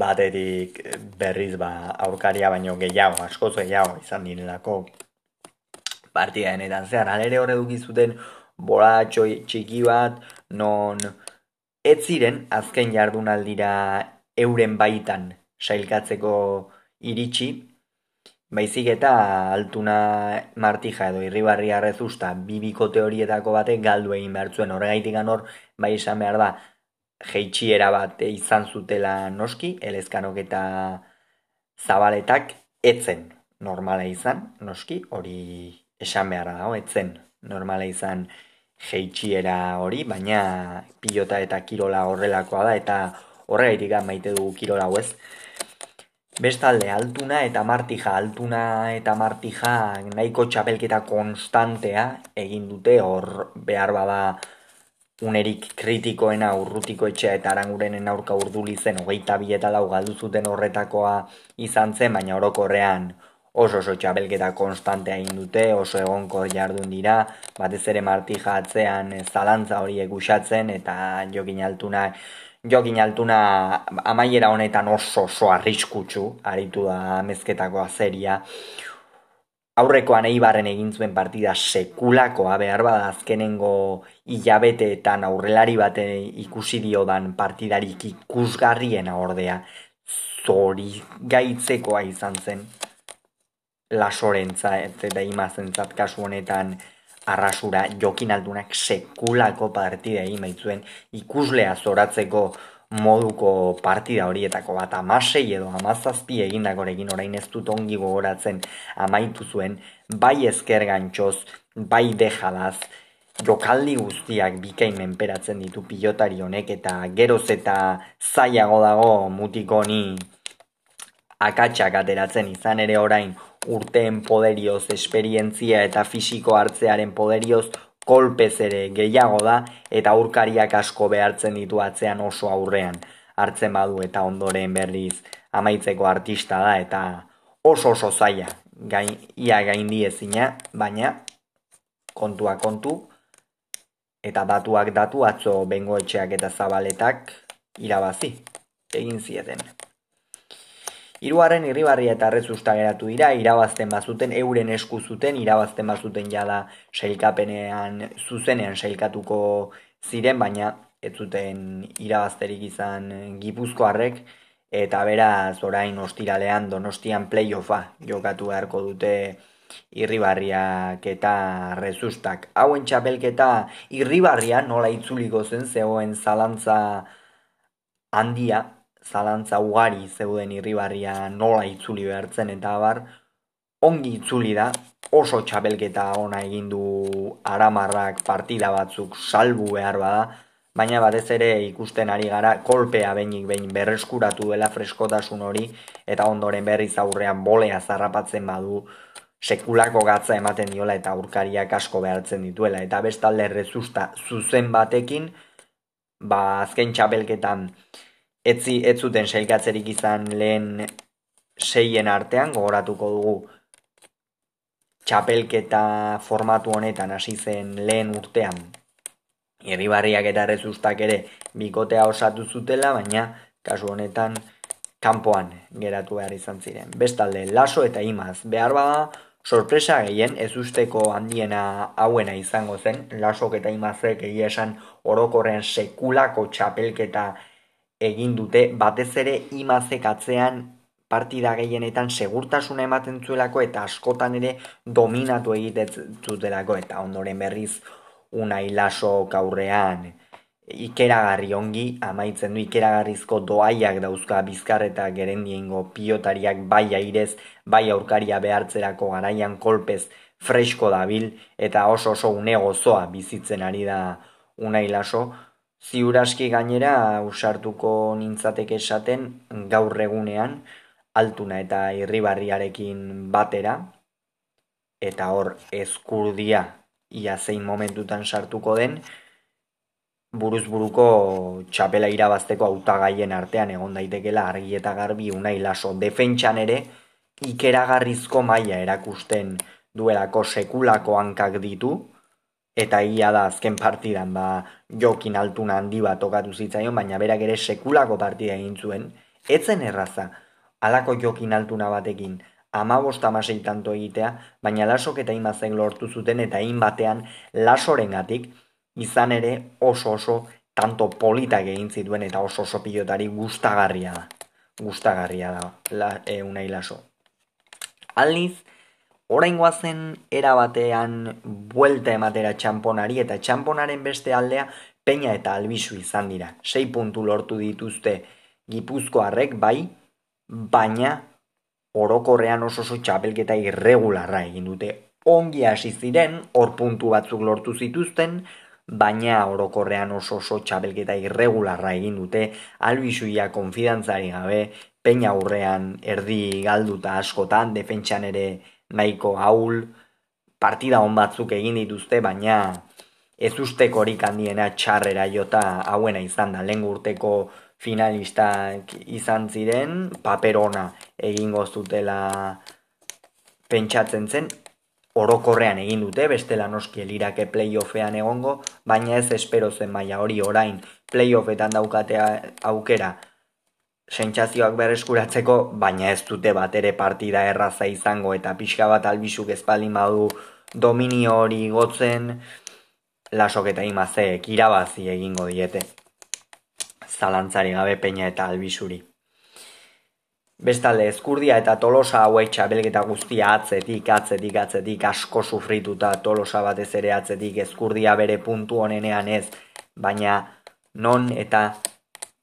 baterik 0.02 0.80
berriz 1.18 1.56
ba 1.56 1.70
aurkaria 2.08 2.50
baino 2.50 2.76
gehiago 2.76 3.22
askoz 3.22 3.54
gehiago 3.56 3.98
izan 4.02 4.24
direlako 4.24 4.86
partida 6.12 6.52
denetan. 6.56 6.86
Zehar 6.86 7.08
alere 7.12 7.38
hor 7.38 7.52
eduki 7.54 7.78
zuten 7.78 8.16
bola 8.56 9.04
txiki 9.10 9.82
bat 9.84 10.20
non 10.50 10.98
ez 11.84 11.98
ziren 12.06 12.46
azken 12.50 12.92
jardunaldira 12.96 13.72
euren 14.44 14.76
baitan 14.80 15.28
sailkatzeko 15.60 16.34
iritsi 17.12 17.48
Baizik 18.54 18.86
eta 18.86 19.10
altuna 19.52 19.94
martija 20.64 21.08
edo 21.10 21.22
irribarri 21.26 21.72
arrezusta 21.74 22.28
bibiko 22.48 22.86
teorietako 22.94 23.52
batek 23.56 23.80
galdu 23.82 24.12
egin 24.14 24.32
behar 24.36 24.52
zuen. 24.54 24.70
Horregaitik 24.70 25.16
hor 25.32 25.42
bai 25.78 25.94
esan 25.94 26.18
behar 26.22 26.38
da 26.38 26.48
jeitxiera 27.32 27.90
bat 27.90 28.22
izan 28.22 28.66
zutela 28.66 29.30
noski, 29.30 29.78
elezkanok 29.82 30.38
eta 30.44 30.62
zabaletak 31.86 32.54
etzen. 32.82 33.32
Normala 33.60 34.04
izan, 34.04 34.42
noski, 34.60 35.02
hori 35.10 35.72
esan 35.98 36.30
beharra 36.30 36.52
dago, 36.60 36.74
etzen. 36.76 37.16
Normala 37.42 37.84
izan 37.84 38.26
jeitxiera 38.90 39.78
hori, 39.80 40.04
baina 40.04 40.84
pilota 41.00 41.40
eta 41.40 41.60
kirola 41.64 42.04
horrelakoa 42.06 42.64
da, 42.64 42.74
eta 42.76 42.98
horregaitik 43.48 43.96
maite 44.04 44.34
dugu 44.36 44.54
kirola 44.54 44.86
ez. 45.00 45.16
Bestalde, 46.44 46.90
altuna 46.92 47.38
eta 47.46 47.62
martija, 47.64 48.10
altuna 48.20 48.58
eta 48.92 49.14
martija 49.16 49.70
nahiko 50.10 50.44
txapelketa 50.52 50.98
konstantea 51.08 52.02
egin 52.42 52.66
dute, 52.68 52.98
hor 53.00 53.54
behar 53.70 53.92
bada 53.96 54.18
unerik 55.24 55.64
kritikoena 55.80 56.50
urrutiko 56.60 57.08
etxea 57.08 57.32
eta 57.38 57.54
arangurenen 57.54 58.12
aurka 58.12 58.36
urduli 58.36 58.76
zen 58.76 59.00
hogeita 59.00 59.38
bi 59.40 59.56
eta 59.56 59.70
lau 59.72 59.86
galdu 59.94 60.12
zuten 60.12 60.50
horretakoa 60.52 61.14
izan 61.68 61.96
zen, 61.96 62.12
baina 62.20 62.36
orokorrean 62.36 63.08
oso 63.56 63.78
oso 63.80 63.94
txabelketa 63.96 64.50
konstantea 64.52 65.16
egin 65.16 65.38
dute, 65.40 65.70
oso 65.72 65.98
egonko 66.02 66.44
jardun 66.52 66.90
dira, 66.92 67.22
batez 67.56 67.86
ere 67.88 68.02
martija 68.04 68.58
atzean 68.60 69.14
zalantza 69.24 69.80
horiek 69.80 70.12
usatzen 70.12 70.68
eta 70.74 70.96
jokin 71.32 71.64
altuna 71.64 72.10
jokin 72.64 73.00
altuna 73.00 73.38
amaiera 74.04 74.48
honetan 74.48 74.88
oso 74.88 75.24
oso 75.24 75.50
arriskutsu 75.50 76.40
aritu 76.44 76.84
da 76.84 77.22
mezketako 77.22 77.80
azeria 77.80 78.40
aurrekoan 79.76 80.24
eibarren 80.24 80.66
egin 80.66 80.92
zuen 80.92 81.14
partida 81.14 81.54
sekulakoa 81.54 82.56
behar 82.58 82.82
bada 82.82 83.08
azkenengo 83.08 84.04
hilabeteetan 84.24 85.24
aurrelari 85.24 85.76
bate 85.76 86.06
ikusi 86.46 86.80
diodan 86.82 87.34
partidarik 87.36 88.04
ikusgarriena 88.12 89.16
ordea 89.16 89.60
zori 90.46 91.02
gaitzekoa 91.30 92.00
izan 92.08 92.34
zen 92.44 92.66
lasorentza 93.90 94.76
eta 94.78 95.20
imazentzat 95.20 95.92
kasu 95.94 96.22
honetan 96.22 96.76
arrasura 97.26 97.86
jokin 98.02 98.32
aldunak 98.36 98.74
sekulako 98.74 99.72
partida 99.74 100.22
egin 100.22 100.40
baitzuen 100.46 100.82
ikuslea 101.20 101.74
zoratzeko 101.76 102.42
moduko 103.02 103.78
partida 103.82 104.26
horietako 104.30 104.76
bat. 104.78 104.94
Amasei 104.94 105.46
edo 105.54 105.70
amazazpi 105.80 106.42
egindakorekin 106.44 107.10
orain 107.12 107.34
ez 107.34 107.48
dut 107.52 107.68
ongi 107.68 107.98
gogoratzen 107.98 108.60
amaitu 109.06 109.44
zuen, 109.44 109.80
bai 110.08 110.46
ezker 110.46 110.86
gantxoz, 110.86 111.36
bai 111.74 112.14
dejalaz, 112.14 112.76
jokaldi 113.44 113.96
guztiak 113.96 114.60
bikain 114.62 114.96
menperatzen 114.96 115.58
ditu 115.60 115.82
pilotari 115.82 116.40
honek 116.40 116.70
eta 116.78 116.94
geroz 117.18 117.44
eta 117.50 117.76
zaiago 118.20 118.80
dago 118.80 119.28
mutiko 119.28 119.82
ni 119.84 120.16
akatsak 121.38 121.94
ateratzen 122.00 122.48
izan 122.48 122.80
ere 122.80 122.96
orain 122.98 123.34
urteen 123.66 124.22
poderioz, 124.22 124.86
esperientzia 124.94 125.82
eta 125.84 126.04
fisiko 126.04 126.56
hartzearen 126.56 127.12
poderioz 127.12 127.66
kolpez 128.06 128.60
ere 128.62 128.82
gehiago 128.94 129.38
da 129.44 129.56
eta 129.90 130.12
aurkariak 130.14 130.74
asko 130.80 131.08
behartzen 131.10 131.56
ditu 131.58 131.80
atzean 131.82 132.20
oso 132.20 132.50
aurrean. 132.50 132.94
Hartzen 133.36 133.72
badu 133.72 133.98
eta 134.04 134.22
ondoren 134.24 134.74
berriz 134.74 135.22
amaitzeko 135.52 136.06
artista 136.06 136.60
da 136.62 136.76
eta 136.80 137.00
oso 137.64 137.90
oso 137.96 138.10
zaila. 138.10 138.46
Gain, 138.76 139.10
ia 139.36 139.62
gaindi 139.64 140.04
ezina, 140.04 140.50
baina 140.72 141.14
kontua 142.14 142.56
kontu 142.60 142.94
eta 144.26 144.44
datuak 144.44 144.92
datu 144.94 145.24
atzo 145.24 145.58
bengoetxeak 145.70 146.38
eta 146.38 146.50
zabaletak 146.50 147.34
irabazi. 147.78 148.32
Egin 148.94 149.20
zieten. 149.20 149.60
Hiruaren 151.20 151.64
irribarria 151.64 152.12
eta 152.16 152.28
rezusta 152.30 152.74
geratu 152.76 153.06
dira, 153.08 153.30
irabazten 153.32 153.88
bazuten, 153.88 154.32
euren 154.36 154.68
esku 154.74 155.00
zuten, 155.00 155.38
irabazten 155.40 155.86
bazuten 155.88 156.28
jada 156.30 156.66
sailkapenean, 156.92 158.02
zuzenean 158.28 158.76
sailkatuko 158.76 159.38
ziren, 160.04 160.38
baina 160.38 160.74
ez 161.00 161.14
zuten 161.16 161.86
irabazterik 162.04 162.62
izan 162.68 163.08
gipuzkoarrek, 163.40 164.20
eta 164.70 165.02
beraz 165.08 165.62
orain 165.64 165.98
ostiralean 166.04 166.68
donostian 166.68 167.30
playoffa 167.32 167.80
jokatu 168.06 168.52
beharko 168.52 168.82
dute 168.90 169.12
irribarriak 169.96 171.06
eta 171.06 171.34
rezustak. 171.80 172.50
Hauen 172.54 172.84
txapelketa 172.84 173.50
irribarria 173.90 174.60
nola 174.68 174.92
itzuliko 174.92 175.44
zen, 175.44 175.64
zegoen 175.66 176.14
zalantza 176.14 176.78
handia, 178.12 178.75
zalantza 179.12 179.60
ugari 179.60 180.08
zeuden 180.08 180.52
irribarria 180.52 181.28
nola 181.28 181.64
itzuli 181.64 182.04
behartzen 182.08 182.50
eta 182.56 182.74
abar, 182.76 183.02
ongi 183.88 184.16
itzuli 184.18 184.54
da, 184.54 184.70
oso 185.12 185.42
txapelketa 185.46 186.12
ona 186.18 186.40
egin 186.48 186.68
du 186.68 186.82
aramarrak 187.44 188.24
partida 188.26 188.72
batzuk 188.74 189.16
salbu 189.16 189.70
behar 189.76 189.98
bada, 190.02 190.24
baina 190.76 191.00
batez 191.00 191.30
ere 191.38 191.50
ikusten 191.64 192.10
ari 192.12 192.28
gara 192.28 192.52
kolpea 192.64 193.14
behinik 193.16 193.46
behin 193.48 193.70
berreskuratu 193.72 194.50
dela 194.52 194.68
freskotasun 194.74 195.42
hori 195.42 195.64
eta 196.14 196.26
ondoren 196.28 196.64
berriz 196.64 196.92
aurrean 196.98 197.44
bolea 197.44 197.80
zarrapatzen 197.80 198.46
badu 198.46 198.82
sekulako 199.40 200.02
gatza 200.04 200.36
ematen 200.36 200.70
diola 200.72 200.96
eta 200.98 201.14
aurkariak 201.16 201.72
asko 201.78 202.00
behartzen 202.04 202.42
dituela. 202.42 202.82
Eta 202.82 203.00
bestalde 203.00 203.48
rezusta 203.52 204.10
zuzen 204.28 204.72
batekin 204.72 205.30
ba 206.20 206.62
azken 206.62 206.92
txapelketan 206.92 207.68
etzi 208.52 208.78
ez 208.84 208.96
zuten 209.00 209.26
sailkatzerik 209.26 209.88
izan 209.96 210.26
lehen 210.38 210.86
seien 211.58 212.08
artean 212.08 212.52
gogoratuko 212.54 213.10
dugu 213.16 213.36
txapelketa 215.06 215.84
formatu 216.26 216.74
honetan 216.78 217.14
hasi 217.16 217.36
zen 217.36 217.74
lehen 217.86 218.12
urtean 218.18 218.66
Irribarriak 219.66 220.26
eta 220.30 220.44
rezustak 220.46 221.00
ere 221.02 221.16
bikotea 221.58 222.04
osatu 222.06 222.44
zutela, 222.46 222.92
baina 222.94 223.26
kasu 223.66 223.88
honetan 223.90 224.36
kanpoan 225.02 225.50
geratu 225.82 226.20
behar 226.20 226.34
izan 226.36 226.60
ziren. 226.60 226.92
Bestalde, 226.96 227.46
laso 227.58 227.82
eta 227.84 228.02
imaz 228.02 228.44
behar 228.44 228.74
bada, 228.76 229.00
sorpresa 229.46 229.98
gehien 230.06 230.36
ez 230.38 230.52
usteko 230.56 231.10
handiena 231.14 231.62
hauena 231.96 232.34
izango 232.38 232.78
zen, 232.78 233.02
lasok 233.24 233.58
eta 233.60 233.74
imazek 233.74 234.22
egia 234.30 234.50
esan 234.52 234.76
orokorrean 235.04 235.62
sekulako 235.62 236.46
txapelketa 236.54 237.26
egin 238.00 238.34
dute 238.36 238.68
batez 238.74 239.16
ere 239.16 239.36
imazek 239.52 240.06
atzean 240.06 240.64
partida 241.08 241.54
gehienetan 241.54 242.10
segurtasuna 242.10 242.82
ematen 242.82 243.20
zuelako 243.24 243.62
eta 243.62 243.84
askotan 243.84 244.34
ere 244.34 244.56
dominatu 244.84 245.54
egiten 245.54 246.18
zutelako. 246.24 246.76
Eta 246.76 247.00
ondoren 247.00 247.38
berriz 247.38 247.80
una 248.32 248.60
ilaso 248.60 249.26
kaurrean 249.30 250.12
ikeragarri 250.66 251.52
ongi 251.54 251.84
amaitzen 252.02 252.54
du 252.54 252.60
ikeragarrizko 252.60 253.38
doaiak 253.50 254.00
dauzka 254.02 254.40
bizkar 254.42 254.82
eta 254.82 255.08
gerendiengo 255.14 255.84
piotariak 255.94 256.64
bai 256.68 256.94
airez, 256.94 257.36
bai 257.64 257.88
aurkaria 257.90 258.40
behartzerako 258.40 259.10
garaian 259.12 259.56
kolpez 259.58 260.08
fresko 260.38 260.90
dabil 260.90 261.30
eta 261.56 261.86
oso 261.86 262.10
oso 262.10 262.30
une 262.30 262.56
gozoa 262.56 263.06
bizitzen 263.06 263.62
ari 263.62 263.84
da 263.84 264.18
una 264.56 264.82
Ziuraski 265.84 266.48
gainera 266.50 267.22
usartuko 267.22 267.90
nintzateke 268.18 268.78
esaten 268.80 269.28
gaur 269.70 270.00
egunean 270.00 270.62
altuna 271.14 271.60
eta 271.60 271.92
irribarriarekin 271.92 273.30
batera. 273.32 273.76
Eta 275.00 275.28
hor 275.36 275.56
ezkurdia 275.72 276.64
ia 277.10 277.36
zein 277.38 277.62
momentutan 277.64 278.24
sartuko 278.24 278.74
den 278.76 278.98
buruz 280.32 280.64
buruko 280.68 281.04
txapela 281.70 282.08
irabazteko 282.12 282.64
hautagaien 282.64 283.32
artean 283.32 283.70
egon 283.70 283.94
daitekela 283.94 284.48
argi 284.48 284.74
eta 284.76 284.94
garbi 284.94 285.30
unai 285.30 285.58
laso 285.60 285.94
defentsan 286.00 286.58
ere 286.64 286.82
ikeragarrizko 287.52 288.42
maila 288.42 288.80
erakusten 288.86 289.56
duelako 289.94 290.44
sekulako 290.44 291.18
hankak 291.18 291.60
ditu 291.62 291.92
eta 292.76 293.00
ia 293.02 293.30
da 293.32 293.46
azken 293.50 293.76
partidan 293.80 294.34
ba, 294.34 294.64
jokin 295.02 295.36
altuna 295.36 295.78
handi 295.80 296.00
bat 296.04 296.20
tokatu 296.20 296.52
zitzaion, 296.52 296.94
baina 296.94 297.18
berak 297.18 297.40
ere 297.46 297.56
sekulako 297.56 298.18
partida 298.20 298.54
egin 298.54 298.76
zuen, 298.76 299.08
etzen 299.48 299.82
erraza, 299.82 300.28
alako 300.80 301.16
jokin 301.22 301.56
altuna 301.56 301.88
batekin, 301.90 302.36
ama 302.72 303.00
bosta 303.00 303.28
amasei 303.28 303.58
tanto 303.64 303.94
egitea, 303.96 304.30
baina 304.62 304.86
lasok 304.86 305.22
eta 305.24 305.32
imazek 305.32 305.72
lortu 305.72 306.08
zuten 306.08 306.40
eta 306.44 306.60
in 306.60 306.80
batean 306.80 307.24
lasoren 307.52 308.12
gatik, 308.12 308.50
izan 308.96 309.32
ere 309.32 309.52
oso 309.80 310.12
oso 310.12 310.36
tanto 310.76 311.08
politak 311.08 311.68
egin 311.72 311.90
zituen 311.90 312.22
eta 312.26 312.40
oso 312.44 312.62
oso 312.62 312.82
pilotari 312.84 313.28
gustagarria 313.28 314.12
da. 314.12 314.26
Gustagarria 314.76 315.52
da, 315.56 315.68
la, 315.96 316.08
e, 316.26 316.42
unai 316.44 316.66
laso. 316.68 316.98
Alniz, 318.14 318.52
orain 319.28 319.56
guazen 319.58 320.02
erabatean 320.30 321.40
buelta 321.74 322.14
ematera 322.14 322.54
txamponari 322.54 323.20
eta 323.22 323.38
txamponaren 323.38 324.02
beste 324.04 324.34
aldea 324.34 324.66
peina 325.04 325.32
eta 325.34 325.54
albisu 325.54 325.96
izan 325.98 326.28
dira. 326.28 326.52
Sei 326.62 326.86
puntu 326.92 327.24
lortu 327.26 327.58
dituzte 327.58 328.20
gipuzkoarrek 328.70 329.54
bai, 329.62 329.88
baina 330.48 331.16
orokorrean 331.96 332.62
oso 332.62 332.82
oso 332.82 332.98
txapelketa 333.02 333.56
irregularra 333.56 334.44
egin 334.46 334.66
dute. 334.70 334.92
Ongi 335.26 335.64
hasi 335.66 335.90
ziren, 335.90 336.40
hor 336.54 336.74
puntu 336.78 337.10
batzuk 337.14 337.42
lortu 337.42 337.74
zituzten, 337.74 338.40
baina 338.86 339.40
orokorrean 339.50 340.12
oso 340.14 340.36
oso 340.42 340.60
txapelketa 340.62 341.16
irregularra 341.18 341.94
egin 341.98 342.18
dute, 342.20 342.50
albisuia 342.90 343.48
konfidantzari 343.54 344.30
gabe, 344.34 344.60
peina 345.02 345.32
aurrean 345.32 345.96
erdi 346.02 346.62
galduta 346.62 347.16
askotan, 347.18 347.74
defentsan 347.74 348.26
ere 348.30 348.46
nahiko 348.94 349.36
haul, 349.36 349.82
partida 350.58 351.00
hon 351.00 351.14
batzuk 351.14 351.52
egin 351.52 351.76
dituzte, 351.80 352.20
baina 352.20 352.58
ez 353.36 353.52
usteko 353.60 354.00
horik 354.02 354.22
handiena 354.24 354.70
txarrera 354.74 355.26
jota 355.32 355.62
hauena 355.92 356.22
izan 356.24 356.54
da, 356.56 356.62
lehen 356.62 356.84
urteko 356.84 357.50
finalistak 357.78 358.94
izan 359.06 359.50
ziren, 359.52 360.08
paperona 360.22 360.88
egin 361.18 361.52
goztutela 361.52 362.16
pentsatzen 363.68 364.28
zen, 364.28 364.48
orokorrean 365.16 365.78
egin 365.80 366.02
dute, 366.04 366.28
bestela 366.28 366.68
noski 366.68 367.02
elirake 367.04 367.46
playoffean 367.52 368.16
egongo, 368.16 368.60
baina 368.84 369.16
ez 369.18 369.30
espero 369.32 369.70
zen 369.70 369.92
maila 369.92 370.20
hori 370.24 370.40
orain 370.44 370.80
playoffetan 371.12 371.72
daukatea 371.76 372.26
aukera 372.70 373.16
sentsazioak 374.10 374.76
berreskuratzeko, 374.78 375.56
baina 375.82 376.10
ez 376.12 376.22
dute 376.28 376.52
bat 376.54 376.74
ere 376.74 376.92
partida 376.92 377.42
erraza 377.50 377.86
izango 377.90 378.34
eta 378.34 378.54
pixka 378.58 378.86
bat 378.88 379.06
albizuk 379.06 379.50
ezpaldin 379.50 379.92
badu 379.94 380.28
dominio 380.74 381.34
hori 381.42 381.68
gotzen, 381.70 382.30
lasok 383.32 383.72
eta 383.74 383.82
imazeek 383.82 384.48
irabazi 384.48 385.08
egingo 385.10 385.46
diete. 385.50 385.82
Zalantzari 387.18 387.72
gabe 387.72 387.96
peina 387.96 388.26
eta 388.28 388.46
albizuri. 388.46 389.02
Bestalde, 390.56 391.08
eskurdia 391.12 391.58
eta 391.60 391.74
tolosa 391.76 392.22
hauek 392.24 392.48
txabelgeta 392.48 393.02
guztia 393.04 393.50
atzetik, 393.58 394.08
atzetik, 394.08 394.56
atzetik, 394.56 395.02
asko 395.04 395.42
sufrituta 395.42 396.14
tolosa 396.24 396.62
batez 396.64 396.94
ere 396.94 397.12
atzetik, 397.12 397.58
eskurdia 397.66 398.14
bere 398.16 398.38
puntu 398.38 398.80
honenean 398.86 399.28
ez, 399.28 399.50
baina 399.96 400.38
non 400.94 401.28
eta 401.36 401.66